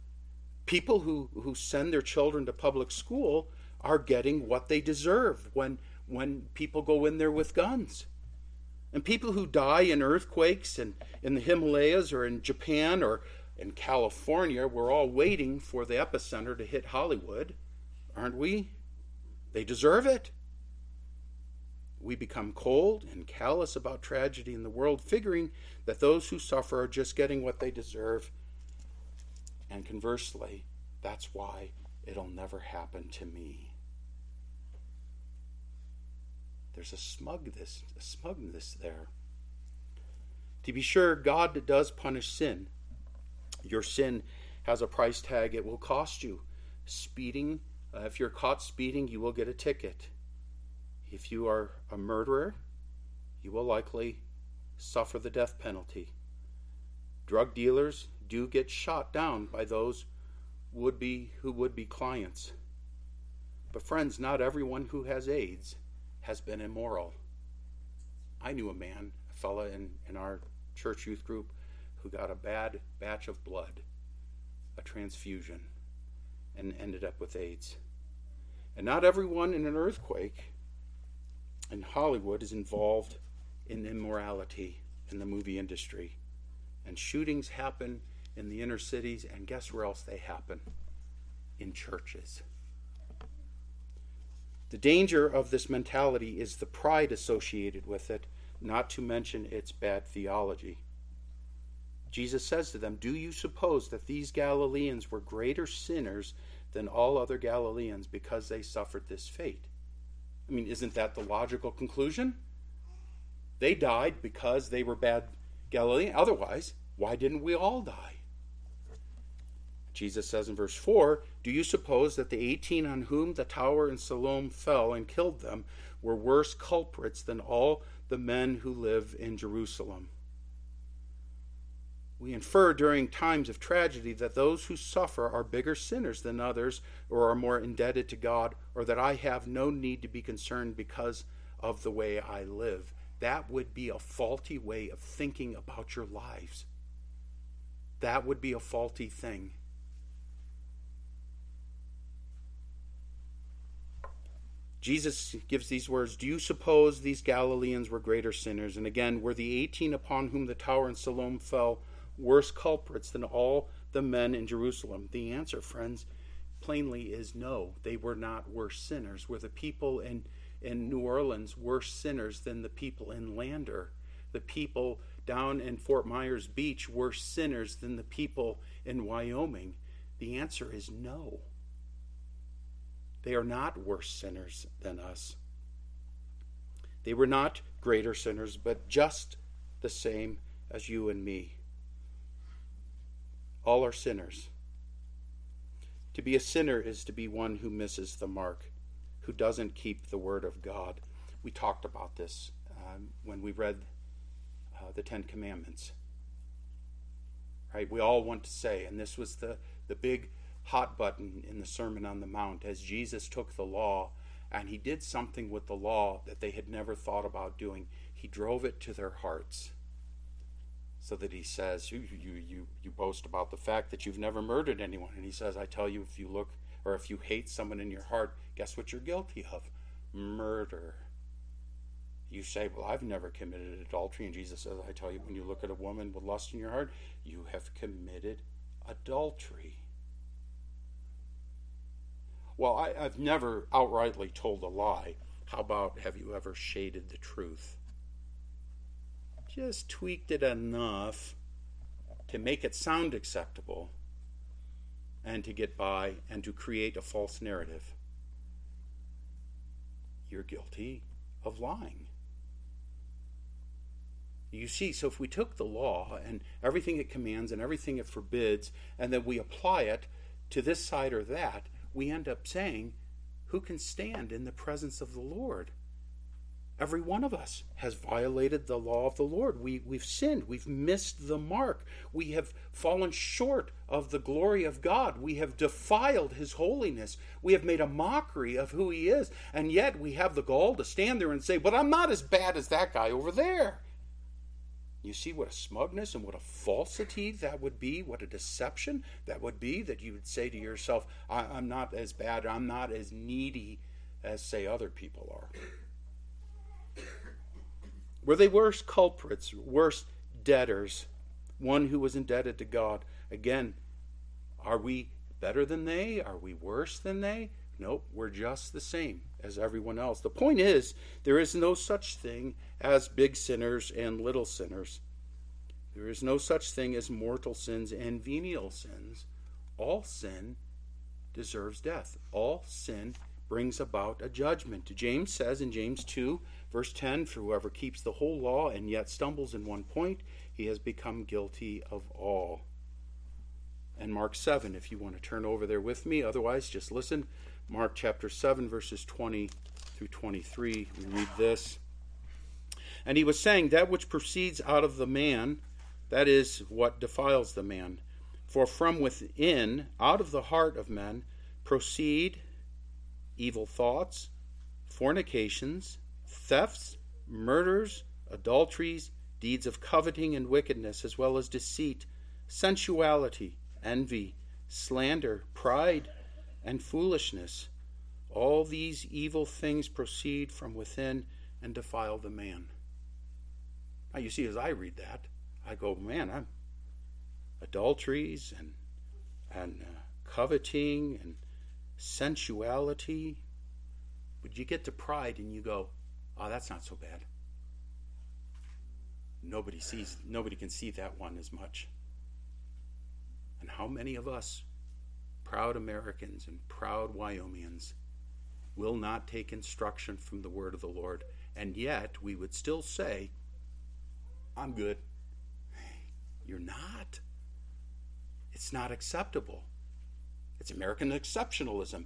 [0.66, 3.48] People who, who send their children to public school
[3.80, 8.06] are getting what they deserve when, when people go in there with guns.
[8.92, 13.22] And people who die in earthquakes and in the Himalayas or in Japan or
[13.56, 17.54] in California, we're all waiting for the epicenter to hit Hollywood,
[18.16, 18.70] aren't we?
[19.52, 20.30] They deserve it.
[22.00, 25.52] We become cold and callous about tragedy in the world, figuring
[25.86, 28.30] that those who suffer are just getting what they deserve.
[29.70, 30.64] And conversely,
[31.00, 31.70] that's why
[32.04, 33.70] it'll never happen to me.
[36.74, 39.06] There's a smugness, a smugness there.
[40.64, 42.66] To be sure, God does punish sin.
[43.64, 44.22] Your sin
[44.62, 46.40] has a price tag, it will cost you.
[46.86, 47.60] Speeding,
[47.94, 50.08] uh, if you're caught speeding, you will get a ticket.
[51.10, 52.54] If you are a murderer,
[53.42, 54.18] you will likely
[54.76, 56.08] suffer the death penalty.
[57.26, 60.06] Drug dealers do get shot down by those
[60.72, 62.52] would be who would be clients.
[63.72, 65.76] But friends, not everyone who has AIDS
[66.22, 67.12] has been immoral.
[68.42, 70.40] I knew a man, a fella in, in our
[70.74, 71.52] church youth group,
[72.04, 73.80] who got a bad batch of blood,
[74.76, 75.60] a transfusion,
[76.56, 77.76] and ended up with AIDS.
[78.76, 80.52] And not everyone in an earthquake
[81.70, 83.16] in Hollywood is involved
[83.66, 86.18] in immorality in the movie industry.
[86.86, 88.02] And shootings happen
[88.36, 90.60] in the inner cities, and guess where else they happen?
[91.58, 92.42] In churches.
[94.68, 98.26] The danger of this mentality is the pride associated with it,
[98.60, 100.78] not to mention its bad theology.
[102.14, 106.34] Jesus says to them, Do you suppose that these Galileans were greater sinners
[106.72, 109.64] than all other Galileans because they suffered this fate?
[110.48, 112.34] I mean, isn't that the logical conclusion?
[113.58, 115.24] They died because they were bad
[115.70, 116.14] Galileans.
[116.14, 118.18] Otherwise, why didn't we all die?
[119.92, 123.90] Jesus says in verse 4 Do you suppose that the 18 on whom the tower
[123.90, 125.64] in Siloam fell and killed them
[126.00, 130.10] were worse culprits than all the men who live in Jerusalem?
[132.18, 136.80] We infer during times of tragedy that those who suffer are bigger sinners than others,
[137.10, 140.76] or are more indebted to God, or that I have no need to be concerned
[140.76, 141.24] because
[141.60, 142.94] of the way I live.
[143.20, 146.66] That would be a faulty way of thinking about your lives.
[148.00, 149.52] That would be a faulty thing.
[154.84, 158.76] Jesus gives these words Do you suppose these Galileans were greater sinners?
[158.76, 161.80] And again, were the 18 upon whom the tower in Siloam fell
[162.18, 165.08] worse culprits than all the men in Jerusalem?
[165.12, 166.06] The answer, friends,
[166.60, 167.74] plainly is no.
[167.82, 169.28] They were not worse sinners.
[169.28, 170.24] Were the people in,
[170.62, 173.90] in New Orleans worse sinners than the people in Lander?
[174.32, 179.74] The people down in Fort Myers Beach worse sinners than the people in Wyoming?
[180.18, 181.40] The answer is no.
[183.22, 185.36] They are not worse sinners than us.
[187.04, 189.36] They were not greater sinners, but just
[189.80, 190.38] the same
[190.70, 191.56] as you and me.
[193.64, 194.48] All are sinners.
[196.14, 198.70] To be a sinner is to be one who misses the mark,
[199.22, 201.00] who doesn't keep the word of God.
[201.42, 203.78] We talked about this um, when we read
[204.76, 205.92] uh, the Ten Commandments.
[207.72, 207.90] Right?
[207.90, 209.56] We all want to say, and this was the,
[209.88, 210.28] the big
[210.64, 214.10] hot button in the Sermon on the Mount as Jesus took the law
[214.54, 217.86] and he did something with the law that they had never thought about doing.
[218.14, 219.72] He drove it to their hearts
[221.04, 224.40] so that he says, you, you, you, you boast about the fact that you've never
[224.40, 225.10] murdered anyone.
[225.14, 226.48] And he says, I tell you, if you look
[226.82, 229.68] or if you hate someone in your heart, guess what you're guilty of?
[230.14, 230.94] Murder.
[232.30, 234.24] You say, Well, I've never committed adultery.
[234.24, 236.58] And Jesus says, I tell you, when you look at a woman with lust in
[236.58, 236.90] your heart,
[237.22, 238.40] you have committed
[238.88, 239.74] adultery.
[242.56, 245.16] Well, I, have never outrightly told a lie.
[245.44, 247.76] How about have you ever shaded the truth?
[249.54, 251.36] Just tweaked it enough
[252.26, 253.92] to make it sound acceptable
[255.24, 257.94] and to get by and to create a false narrative.
[260.28, 261.02] You're guilty
[261.44, 262.06] of lying.
[264.50, 268.08] You see, so if we took the law and everything it commands and everything it
[268.08, 270.08] forbids, and then we apply it
[270.50, 272.94] to this side or that, we end up saying,
[273.46, 275.70] Who can stand in the presence of the Lord?
[276.80, 279.60] Every one of us has violated the law of the Lord.
[279.60, 280.48] We, we've sinned.
[280.48, 281.86] We've missed the mark.
[282.12, 285.18] We have fallen short of the glory of God.
[285.18, 287.16] We have defiled His holiness.
[287.42, 289.30] We have made a mockery of who He is.
[289.52, 292.22] And yet we have the gall to stand there and say, But I'm not as
[292.22, 293.78] bad as that guy over there.
[295.04, 299.04] You see what a smugness and what a falsity that would be, what a deception
[299.26, 302.66] that would be, that you would say to yourself, I, am not as bad, I'm
[302.66, 303.80] not as needy
[304.24, 305.60] as, say, other people are.
[308.24, 310.04] Were they worse culprits, worse
[310.42, 311.06] debtors,
[311.58, 313.04] one who was indebted to God?
[313.30, 313.74] Again,
[314.64, 315.08] are we
[315.40, 316.22] better than they?
[316.22, 317.50] Are we worse than they?
[317.78, 320.20] Nope, we're just the same as everyone else.
[320.20, 325.00] The point is, there is no such thing as big sinners and little sinners.
[325.94, 329.26] There is no such thing as mortal sins and venial sins.
[329.76, 330.56] All sin
[331.32, 332.16] deserves death.
[332.32, 333.16] All sin
[333.48, 334.90] brings about a judgment.
[334.94, 336.40] James says in James 2,
[336.74, 340.20] verse 10 For whoever keeps the whole law and yet stumbles in one point,
[340.52, 342.62] he has become guilty of all.
[343.96, 346.20] And Mark 7, if you want to turn over there with me.
[346.22, 347.28] Otherwise, just listen.
[347.68, 349.48] Mark chapter 7, verses 20
[349.96, 350.90] through 23.
[350.98, 351.78] We read this.
[353.06, 355.58] And he was saying, That which proceeds out of the man,
[356.10, 358.00] that is what defiles the man.
[358.48, 361.22] For from within, out of the heart of men,
[361.62, 362.38] proceed
[363.36, 364.28] evil thoughts,
[364.88, 365.98] fornications,
[366.34, 372.06] thefts, murders, adulteries, deeds of coveting and wickedness, as well as deceit,
[372.46, 374.36] sensuality, envy,
[374.68, 376.08] slander, pride,
[376.62, 377.68] and foolishness.
[378.30, 381.26] All these evil things proceed from within
[381.62, 382.66] and defile the man.
[384.12, 385.26] Now, you see, as I read that,
[385.66, 386.46] I go, man, I'm
[387.62, 388.72] adulteries and
[389.50, 391.36] and uh, coveting and
[391.96, 393.36] sensuality.
[394.42, 395.88] But you get to pride and you go,
[396.38, 397.24] oh, that's not so bad.
[399.42, 401.88] Nobody sees, nobody can see that one as much.
[403.60, 404.62] And how many of us,
[405.44, 407.92] proud Americans and proud Wyomingians,
[408.76, 412.82] will not take instruction from the word of the Lord, and yet we would still
[412.82, 413.30] say,
[414.56, 414.98] I'm good.
[416.46, 417.20] You're not.
[418.52, 419.64] It's not acceptable.
[420.60, 422.04] It's American exceptionalism.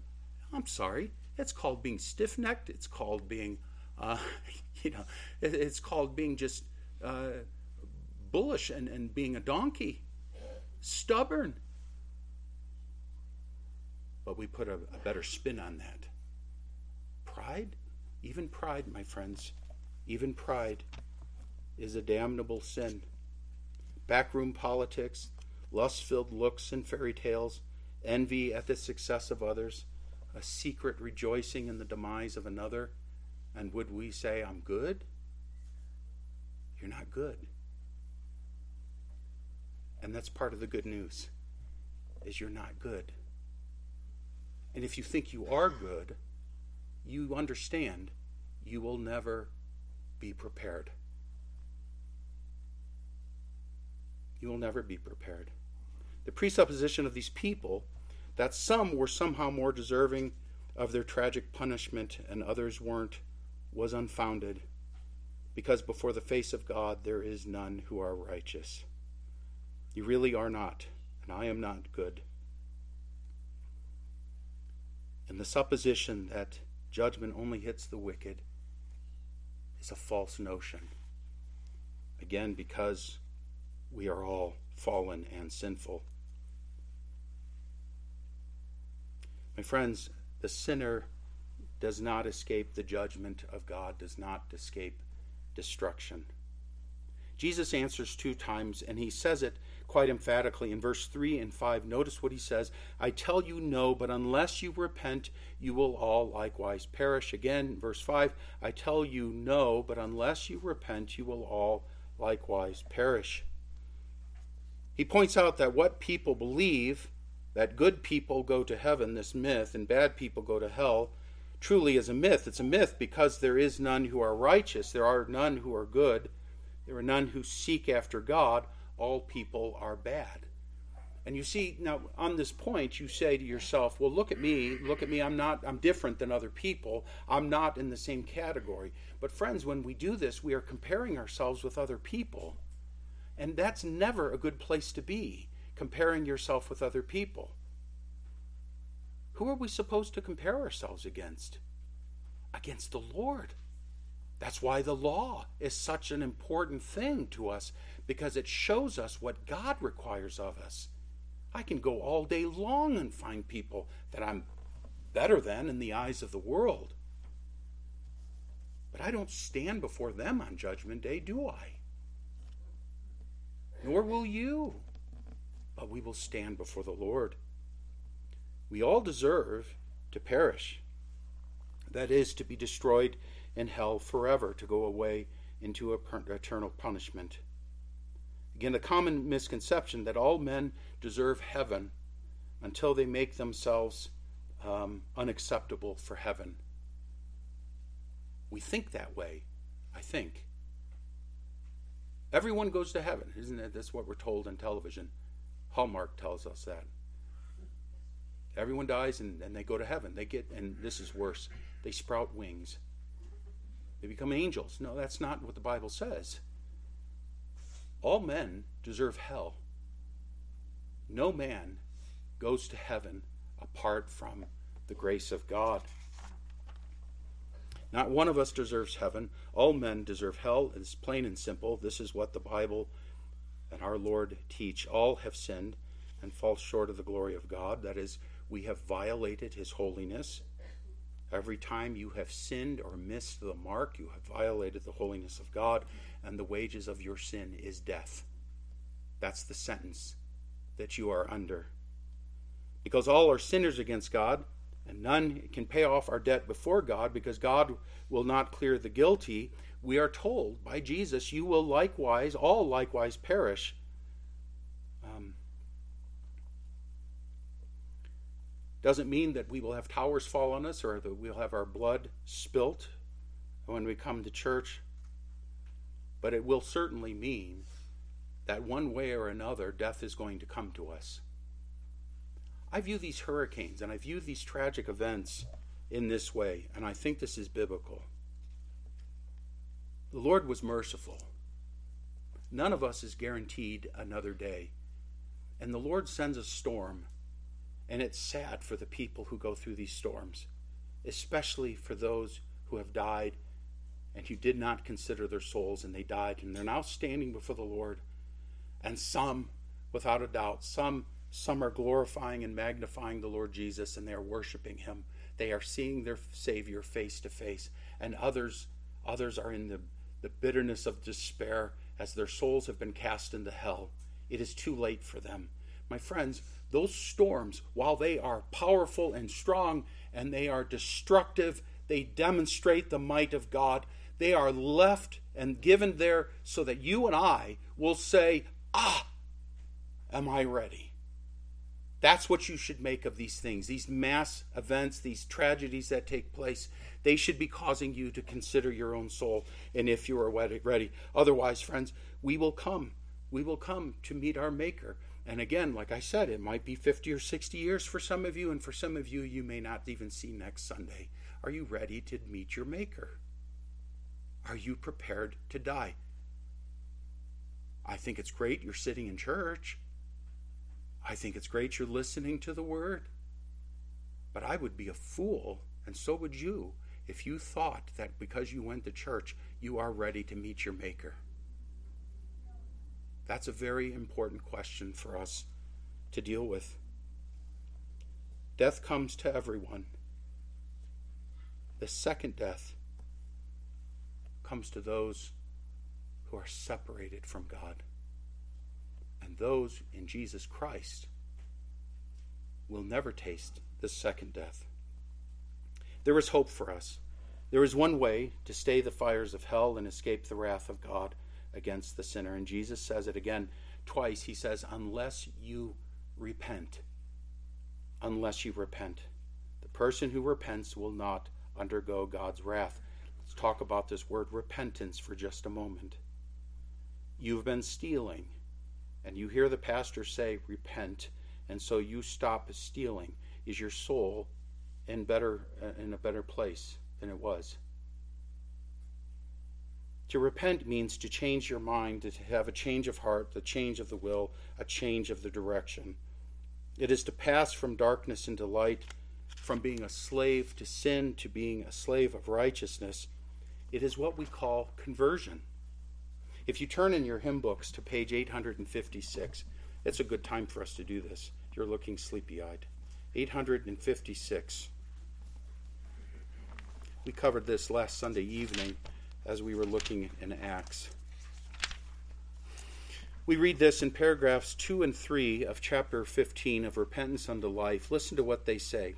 [0.53, 1.13] I'm sorry.
[1.37, 2.71] It's called being stiff necked.
[2.71, 3.59] It's called being,
[4.01, 4.19] uh,
[4.83, 5.05] you know,
[5.41, 6.65] it's called being just
[7.03, 7.31] uh,
[8.31, 10.03] bullish and, and being a donkey,
[10.81, 11.55] stubborn.
[14.25, 16.07] But we put a, a better spin on that.
[17.25, 17.77] Pride,
[18.23, 19.53] even pride, my friends,
[20.07, 20.85] even pride
[21.79, 23.03] is a damnable sin.
[24.07, 25.31] Backroom politics,
[25.71, 27.61] lust filled looks and fairy tales,
[28.05, 29.85] envy at the success of others,
[30.35, 32.91] a secret rejoicing in the demise of another.
[33.59, 35.05] And would we say, I'm good?
[36.81, 37.39] You're not good.
[40.03, 41.29] And that's part of the good news
[42.25, 43.13] is you're not good.
[44.75, 46.15] And if you think you are good,
[47.05, 48.11] you understand
[48.65, 49.49] you will never
[50.21, 50.91] be prepared.
[54.41, 55.51] you will never be prepared.
[56.25, 57.85] The presupposition of these people
[58.37, 60.33] that some were somehow more deserving
[60.77, 63.19] of their tragic punishment and others weren't
[63.73, 64.61] was unfounded,
[65.55, 68.85] because before the face of God there is none who are righteous.
[69.95, 70.87] You really are not,
[71.23, 72.23] and I am not good.
[75.29, 76.61] And the supposition that
[76.91, 78.43] judgment only hits the wicked
[79.81, 80.89] is a false notion.
[82.21, 83.19] Again, because
[83.93, 86.03] we are all fallen and sinful.
[89.57, 90.11] My friends,
[90.41, 91.05] the sinner
[91.81, 94.99] does not escape the judgment of God, does not escape
[95.55, 96.25] destruction.
[97.37, 99.57] Jesus answers two times, and he says it
[99.87, 101.87] quite emphatically in verse 3 and 5.
[101.87, 102.71] Notice what he says
[103.01, 107.33] I tell you no, but unless you repent, you will all likewise perish.
[107.33, 111.85] Again, verse 5 I tell you no, but unless you repent, you will all
[112.19, 113.45] likewise perish.
[114.95, 117.09] He points out that what people believe,
[117.55, 121.11] that good people go to heaven, this myth, and bad people go to hell,
[121.61, 122.47] truly is a myth.
[122.47, 125.87] It's a myth because there is none who are righteous, there are none who are
[125.87, 126.29] good,
[126.87, 128.67] there are none who seek after God
[128.99, 130.47] all people are bad.
[131.25, 134.79] And you see, now on this point, you say to yourself, well, look at me,
[134.83, 137.05] look at me, I'm not, I'm different than other people.
[137.29, 138.93] I'm not in the same category.
[139.21, 142.57] But friends, when we do this, we are comparing ourselves with other people.
[143.37, 147.51] And that's never a good place to be, comparing yourself with other people.
[149.39, 151.61] Who are we supposed to compare ourselves against?
[152.53, 153.55] Against the Lord.
[154.41, 157.73] That's why the law is such an important thing to us
[158.09, 160.89] because it shows us what God requires of us.
[161.55, 164.43] I can go all day long and find people that I'm
[165.13, 166.95] better than in the eyes of the world.
[168.91, 171.75] But I don't stand before them on Judgment Day, do I?
[173.85, 174.81] Nor will you.
[175.77, 177.37] But we will stand before the Lord.
[178.71, 179.75] We all deserve
[180.13, 180.81] to perish.
[181.91, 183.17] That is, to be destroyed
[183.57, 185.27] in hell forever to go away
[185.61, 187.41] into eternal punishment.
[188.55, 191.91] Again, the common misconception that all men deserve heaven
[192.63, 194.11] until they make themselves
[194.65, 196.57] um, unacceptable for heaven.
[198.51, 199.45] We think that way,
[199.95, 200.45] I think.
[202.33, 203.73] Everyone goes to heaven, isn't it?
[203.73, 205.09] That's what we're told on television.
[205.71, 206.85] Hallmark tells us that.
[208.59, 210.13] Everyone dies and, and they go to heaven.
[210.15, 211.49] They get, and this is worse,
[211.83, 212.79] they sprout wings.
[214.03, 214.79] They become angels.
[214.81, 216.41] No, that's not what the Bible says.
[218.03, 219.55] All men deserve hell.
[221.09, 221.77] No man
[222.39, 223.23] goes to heaven
[223.61, 224.45] apart from
[224.87, 225.83] the grace of God.
[227.93, 229.31] Not one of us deserves heaven.
[229.55, 230.73] All men deserve hell.
[230.77, 231.77] It's plain and simple.
[231.77, 232.89] This is what the Bible
[233.73, 234.87] and our Lord teach.
[234.87, 235.77] All have sinned
[236.23, 237.83] and fall short of the glory of God.
[237.83, 238.19] That is,
[238.49, 240.43] we have violated his holiness.
[241.33, 245.51] Every time you have sinned or missed the mark, you have violated the holiness of
[245.53, 245.85] God,
[246.25, 248.25] and the wages of your sin is death.
[249.21, 250.17] That's the sentence
[250.79, 251.67] that you are under.
[252.83, 254.45] Because all are sinners against God,
[254.89, 257.75] and none can pay off our debt before God because God
[258.09, 263.17] will not clear the guilty, we are told by Jesus, You will likewise, all likewise
[263.17, 263.77] perish.
[265.05, 265.35] Um,
[268.83, 271.65] Doesn't mean that we will have towers fall on us or that we'll have our
[271.65, 272.89] blood spilt
[273.67, 274.83] when we come to church,
[276.21, 277.65] but it will certainly mean
[278.47, 281.21] that one way or another, death is going to come to us.
[282.73, 285.45] I view these hurricanes and I view these tragic events
[285.91, 288.03] in this way, and I think this is biblical.
[290.13, 291.19] The Lord was merciful.
[292.51, 294.71] None of us is guaranteed another day.
[295.61, 297.05] And the Lord sends a storm
[297.89, 300.47] and it's sad for the people who go through these storms,
[301.07, 303.37] especially for those who have died
[304.15, 307.57] and who did not consider their souls and they died and they're now standing before
[307.57, 308.01] the Lord.
[308.83, 309.49] And some,
[309.93, 314.23] without a doubt, some some are glorifying and magnifying the Lord Jesus and they are
[314.23, 315.05] worshiping him.
[315.37, 317.71] They are seeing their Savior face to face.
[318.01, 318.67] And others
[319.07, 319.81] others are in the,
[320.23, 323.91] the bitterness of despair as their souls have been cast into hell.
[324.29, 325.49] It is too late for them.
[325.89, 332.03] My friends, those storms, while they are powerful and strong and they are destructive, they
[332.03, 333.87] demonstrate the might of God.
[334.19, 338.45] They are left and given there so that you and I will say,
[338.75, 339.07] Ah,
[340.13, 340.93] am I ready?
[342.01, 343.67] That's what you should make of these things.
[343.67, 346.69] These mass events, these tragedies that take place,
[347.03, 350.93] they should be causing you to consider your own soul and if you are ready.
[351.15, 351.93] Otherwise, friends,
[352.23, 352.93] we will come
[353.31, 354.97] we will come to meet our Maker.
[355.29, 358.35] And again, like I said, it might be 50 or 60 years for some of
[358.35, 361.11] you, and for some of you, you may not even see next Sunday.
[361.45, 363.19] Are you ready to meet your Maker?
[364.49, 365.97] Are you prepared to die?
[367.85, 369.79] I think it's great you're sitting in church.
[371.07, 373.03] I think it's great you're listening to the word.
[374.33, 376.73] But I would be a fool, and so would you,
[377.07, 380.75] if you thought that because you went to church, you are ready to meet your
[380.75, 381.17] Maker.
[383.29, 385.45] That's a very important question for us
[386.13, 386.77] to deal with.
[388.57, 389.85] Death comes to everyone.
[391.79, 392.75] The second death
[394.43, 395.31] comes to those
[396.31, 397.83] who are separated from God.
[399.23, 401.07] And those in Jesus Christ
[402.67, 404.65] will never taste the second death.
[406.05, 406.99] There is hope for us.
[407.51, 410.81] There is one way to stay the fires of hell and escape the wrath of
[410.81, 411.15] God
[411.55, 412.35] against the sinner.
[412.35, 413.49] And Jesus says it again
[413.87, 414.23] twice.
[414.23, 415.75] He says, Unless you
[416.17, 416.81] repent,
[418.03, 419.01] unless you repent.
[419.63, 421.29] The person who repents will not
[421.59, 422.81] undergo God's wrath.
[423.21, 425.97] Let's talk about this word repentance for just a moment.
[427.19, 428.25] You've been stealing,
[429.05, 431.11] and you hear the pastor say, Repent,
[431.49, 433.13] and so you stop stealing.
[433.47, 434.29] Is your soul
[434.87, 437.59] in better uh, in a better place than it was?
[440.09, 443.79] To repent means to change your mind, to have a change of heart, the change
[443.79, 445.97] of the will, a change of the direction.
[446.79, 448.85] It is to pass from darkness into light,
[449.37, 453.09] from being a slave to sin to being a slave of righteousness.
[453.71, 455.43] It is what we call conversion.
[456.47, 459.45] If you turn in your hymn books to page 856,
[459.85, 461.31] it's a good time for us to do this.
[461.55, 462.65] You're looking sleepy eyed.
[463.15, 464.69] 856.
[467.05, 468.77] We covered this last Sunday evening
[469.29, 470.89] as we were looking in Acts.
[473.27, 477.91] We read this in paragraphs 2 and 3 of chapter 15 of Repentance unto Life.
[477.91, 478.95] Listen to what they say.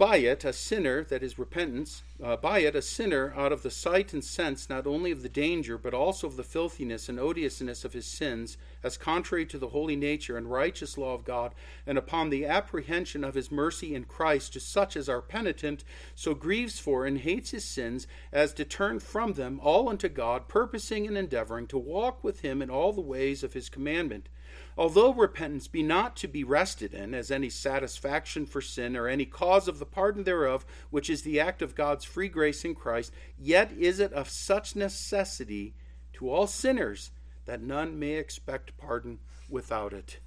[0.00, 3.70] By it, a sinner, that is repentance, uh, by it, a sinner, out of the
[3.70, 7.84] sight and sense not only of the danger, but also of the filthiness and odiousness
[7.84, 11.54] of his sins, as contrary to the holy nature and righteous law of God,
[11.86, 15.84] and upon the apprehension of his mercy in Christ to such as are penitent,
[16.14, 20.48] so grieves for and hates his sins, as to turn from them all unto God,
[20.48, 24.30] purposing and endeavoring to walk with him in all the ways of his commandment
[24.80, 29.26] Although repentance be not to be rested in as any satisfaction for sin or any
[29.26, 33.12] cause of the pardon thereof, which is the act of God's free grace in Christ,
[33.38, 35.74] yet is it of such necessity
[36.14, 37.10] to all sinners
[37.44, 39.18] that none may expect pardon
[39.50, 40.18] without it.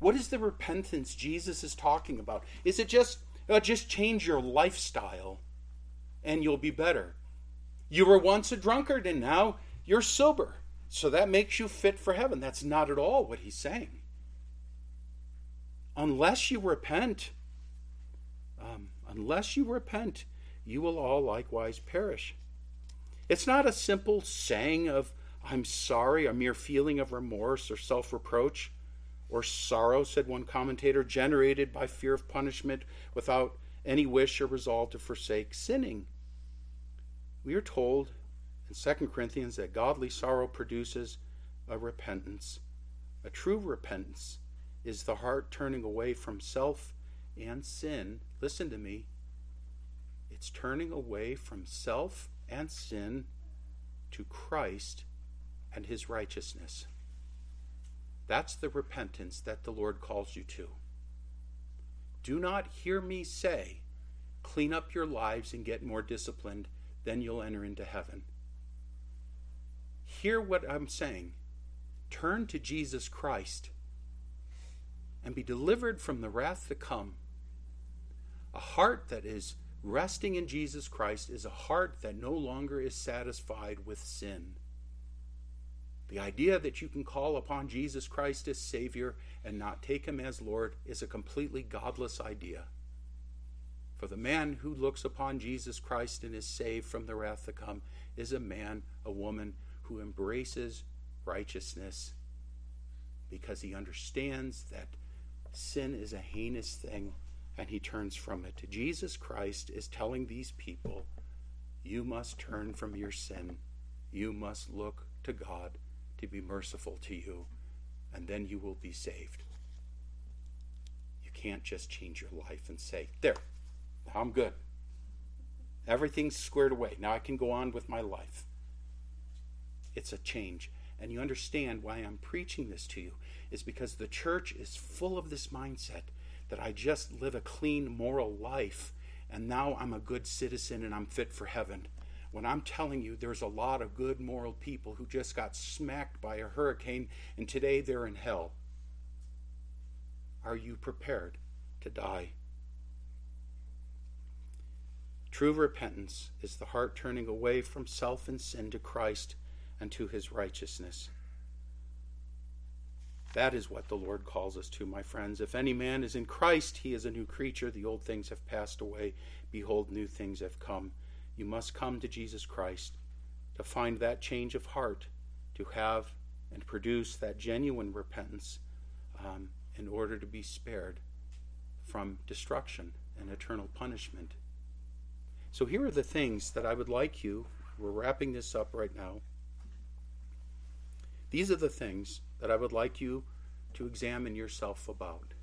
[0.00, 2.42] What is the repentance Jesus is talking about?
[2.64, 5.38] Is it just uh, just change your lifestyle
[6.24, 7.14] and you'll be better?
[7.88, 10.56] You were once a drunkard and now you're sober.
[10.92, 12.40] So that makes you fit for heaven.
[12.40, 14.00] That's not at all what he's saying.
[15.96, 17.30] Unless you repent,
[18.60, 20.24] um, unless you repent,
[20.66, 22.34] you will all likewise perish.
[23.28, 25.12] It's not a simple saying of,
[25.48, 28.72] I'm sorry, a mere feeling of remorse or self reproach
[29.28, 32.82] or sorrow, said one commentator, generated by fear of punishment
[33.14, 36.06] without any wish or resolve to forsake sinning.
[37.44, 38.10] We are told
[38.70, 41.18] in 2 Corinthians that godly sorrow produces
[41.68, 42.60] a repentance.
[43.24, 44.38] A true repentance
[44.84, 46.94] is the heart turning away from self
[47.40, 48.20] and sin.
[48.40, 49.06] Listen to me.
[50.30, 53.24] It's turning away from self and sin
[54.12, 55.04] to Christ
[55.74, 56.86] and his righteousness.
[58.28, 60.68] That's the repentance that the Lord calls you to.
[62.22, 63.80] Do not hear me say,
[64.42, 66.68] clean up your lives and get more disciplined,
[67.04, 68.22] then you'll enter into heaven.
[70.20, 71.32] Hear what I'm saying.
[72.10, 73.70] Turn to Jesus Christ
[75.24, 77.14] and be delivered from the wrath to come.
[78.52, 82.94] A heart that is resting in Jesus Christ is a heart that no longer is
[82.94, 84.56] satisfied with sin.
[86.08, 90.20] The idea that you can call upon Jesus Christ as Savior and not take Him
[90.20, 92.64] as Lord is a completely godless idea.
[93.96, 97.52] For the man who looks upon Jesus Christ and is saved from the wrath to
[97.52, 97.80] come
[98.18, 99.54] is a man, a woman
[99.90, 100.84] who embraces
[101.24, 102.14] righteousness
[103.28, 104.86] because he understands that
[105.52, 107.12] sin is a heinous thing
[107.58, 108.62] and he turns from it.
[108.70, 111.06] Jesus Christ is telling these people,
[111.82, 113.56] You must turn from your sin.
[114.12, 115.72] You must look to God
[116.18, 117.46] to be merciful to you,
[118.14, 119.42] and then you will be saved.
[121.24, 123.36] You can't just change your life and say, There,
[124.14, 124.52] I'm good.
[125.88, 126.96] Everything's squared away.
[127.00, 128.44] Now I can go on with my life.
[130.00, 130.70] It's a change.
[130.98, 133.12] And you understand why I'm preaching this to you
[133.50, 136.04] is because the church is full of this mindset
[136.48, 138.94] that I just live a clean moral life
[139.30, 141.86] and now I'm a good citizen and I'm fit for heaven.
[142.32, 146.20] When I'm telling you there's a lot of good moral people who just got smacked
[146.22, 148.52] by a hurricane and today they're in hell.
[150.46, 151.36] Are you prepared
[151.82, 152.30] to die?
[155.30, 159.36] True repentance is the heart turning away from self and sin to Christ
[159.80, 161.08] and to his righteousness.
[163.32, 165.40] That is what the Lord calls us to, my friends.
[165.40, 167.70] If any man is in Christ, he is a new creature.
[167.70, 169.14] The old things have passed away.
[169.52, 170.90] Behold, new things have come.
[171.36, 172.98] You must come to Jesus Christ
[173.56, 175.06] to find that change of heart,
[175.54, 176.12] to have
[176.52, 178.58] and produce that genuine repentance
[179.24, 180.98] um, in order to be spared
[181.84, 184.32] from destruction and eternal punishment.
[185.52, 187.46] So, here are the things that I would like you,
[187.78, 189.20] we're wrapping this up right now.
[191.30, 193.24] These are the things that I would like you
[193.74, 195.34] to examine yourself about.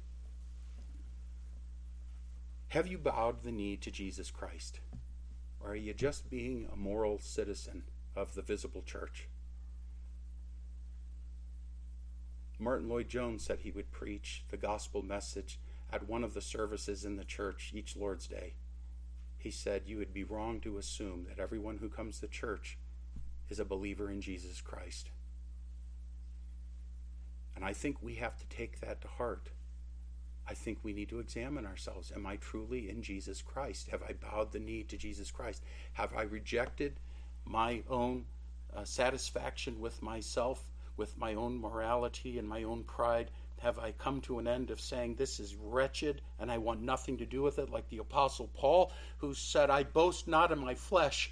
[2.69, 4.81] Have you bowed the knee to Jesus Christ?
[5.61, 7.83] Or are you just being a moral citizen
[8.15, 9.29] of the visible church?
[12.59, 15.59] Martyn Lloyd-Jones said he would preach the gospel message
[15.91, 18.53] at one of the services in the church each Lord's Day.
[19.37, 22.77] He said, You would be wrong to assume that everyone who comes to church
[23.49, 25.11] is a believer in Jesus Christ.
[27.57, 29.49] And I think we have to take that to heart.
[30.47, 32.11] I think we need to examine ourselves.
[32.15, 33.89] Am I truly in Jesus Christ?
[33.89, 35.63] Have I bowed the knee to Jesus Christ?
[35.93, 36.99] Have I rejected
[37.45, 38.25] my own
[38.75, 43.31] uh, satisfaction with myself, with my own morality and my own pride?
[43.57, 47.17] Have I come to an end of saying this is wretched and I want nothing
[47.17, 50.75] to do with it, like the Apostle Paul, who said, I boast not in my
[50.75, 51.31] flesh,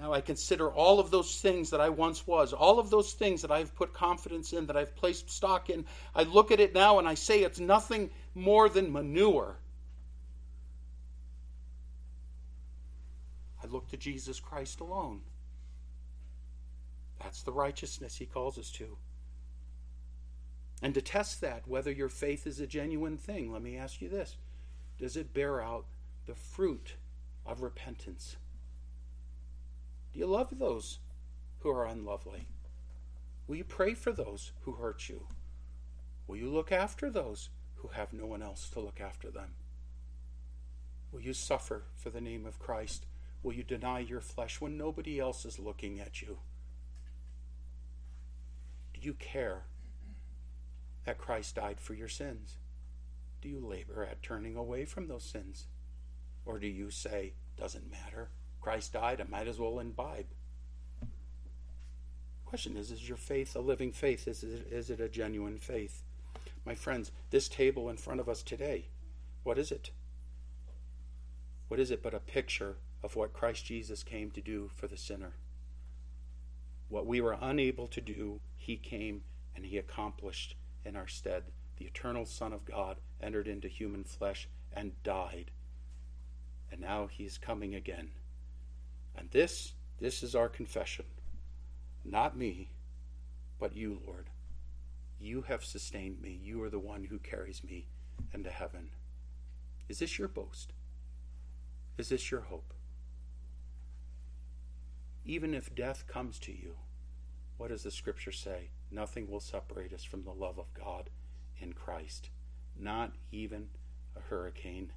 [0.00, 3.42] now I consider all of those things that I once was, all of those things
[3.42, 5.84] that I've put confidence in, that I've placed stock in.
[6.14, 9.58] I look at it now and I say it's nothing more than manure.
[13.62, 15.20] I look to Jesus Christ alone.
[17.20, 18.96] That's the righteousness he calls us to.
[20.80, 24.08] And to test that, whether your faith is a genuine thing, let me ask you
[24.08, 24.36] this
[24.98, 25.84] Does it bear out
[26.24, 26.94] the fruit
[27.44, 28.38] of repentance?
[30.12, 30.98] Do you love those
[31.60, 32.48] who are unlovely?
[33.46, 35.26] Will you pray for those who hurt you?
[36.26, 39.54] Will you look after those who have no one else to look after them?
[41.12, 43.06] Will you suffer for the name of Christ?
[43.42, 46.38] Will you deny your flesh when nobody else is looking at you?
[48.94, 49.64] Do you care
[51.04, 52.56] that Christ died for your sins?
[53.40, 55.66] Do you labor at turning away from those sins?
[56.44, 58.30] Or do you say, doesn't matter?
[58.60, 60.26] Christ died, I might as well imbibe.
[62.44, 64.26] Question is, is your faith a living faith?
[64.26, 66.02] Is it, is it a genuine faith?
[66.64, 68.86] My friends, this table in front of us today,
[69.44, 69.90] what is it?
[71.68, 74.96] What is it but a picture of what Christ Jesus came to do for the
[74.96, 75.32] sinner?
[76.88, 79.22] What we were unable to do, he came
[79.54, 81.44] and he accomplished in our stead.
[81.76, 85.52] The eternal Son of God entered into human flesh and died.
[86.70, 88.10] And now he is coming again
[89.16, 91.04] and this, this is our confession.
[92.04, 92.70] Not me,
[93.58, 94.30] but you, Lord.
[95.20, 96.40] You have sustained me.
[96.42, 97.86] You are the one who carries me
[98.32, 98.90] into heaven.
[99.88, 100.72] Is this your boast?
[101.98, 102.72] Is this your hope?
[105.24, 106.76] Even if death comes to you,
[107.58, 108.70] what does the scripture say?
[108.90, 111.10] Nothing will separate us from the love of God
[111.58, 112.30] in Christ.
[112.78, 113.68] Not even
[114.16, 114.92] a hurricane,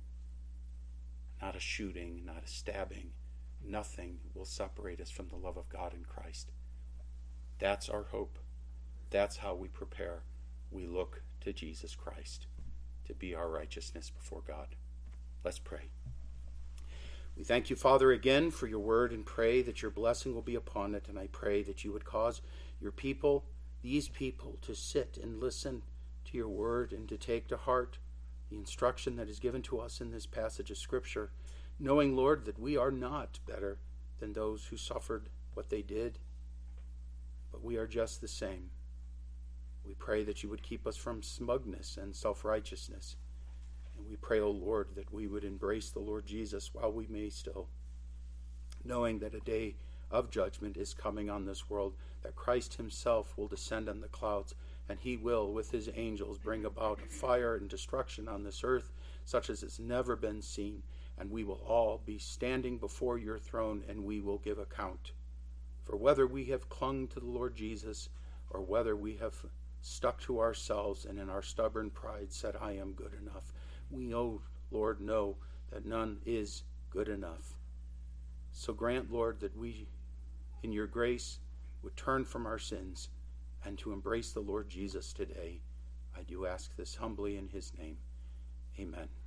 [1.42, 3.12] not a shooting, not a stabbing,
[3.66, 6.52] nothing will separate us from the love of God in Christ.
[7.60, 8.38] That's our hope.
[9.10, 10.24] That's how we prepare.
[10.72, 12.48] We look to Jesus Christ
[13.06, 14.76] to be our righteousness before God.
[15.44, 15.90] Let's pray.
[17.38, 20.56] We thank you, Father, again for your word and pray that your blessing will be
[20.56, 21.08] upon it.
[21.10, 22.42] And I pray that you would cause
[22.80, 23.46] your people,
[23.82, 25.82] these people, to sit and listen
[26.26, 27.98] to your word and to take to heart
[28.50, 31.32] the instruction that is given to us in this passage of Scripture
[31.80, 33.78] knowing, Lord, that we are not better
[34.20, 36.20] than those who suffered what they did,
[37.52, 38.70] but we are just the same.
[39.86, 43.18] We pray that you would keep us from smugness and self righteousness.
[43.98, 47.06] And we pray, O oh Lord, that we would embrace the Lord Jesus while we
[47.08, 47.68] may still,
[48.84, 49.76] knowing that a day
[50.10, 54.56] of judgment is coming on this world, that Christ himself will descend on the clouds,
[54.88, 58.92] and he will, with his angels, bring about fire and destruction on this earth,
[59.26, 60.84] such as has never been seen
[61.24, 65.14] and we will all be standing before your throne and we will give account
[65.86, 68.10] For whether we have clung to the Lord Jesus
[68.50, 69.34] or whether we have
[69.80, 73.54] stuck to ourselves and in our stubborn pride said, I am good enough,
[73.90, 75.38] we, oh Lord, know
[75.72, 77.54] that none is good enough.
[78.52, 79.88] So grant, Lord, that we,
[80.62, 81.40] in your grace,
[81.84, 83.08] would turn from our sins
[83.64, 85.62] and to embrace the Lord Jesus today.
[86.18, 87.98] I do ask this humbly in his name.
[88.78, 89.23] Amen.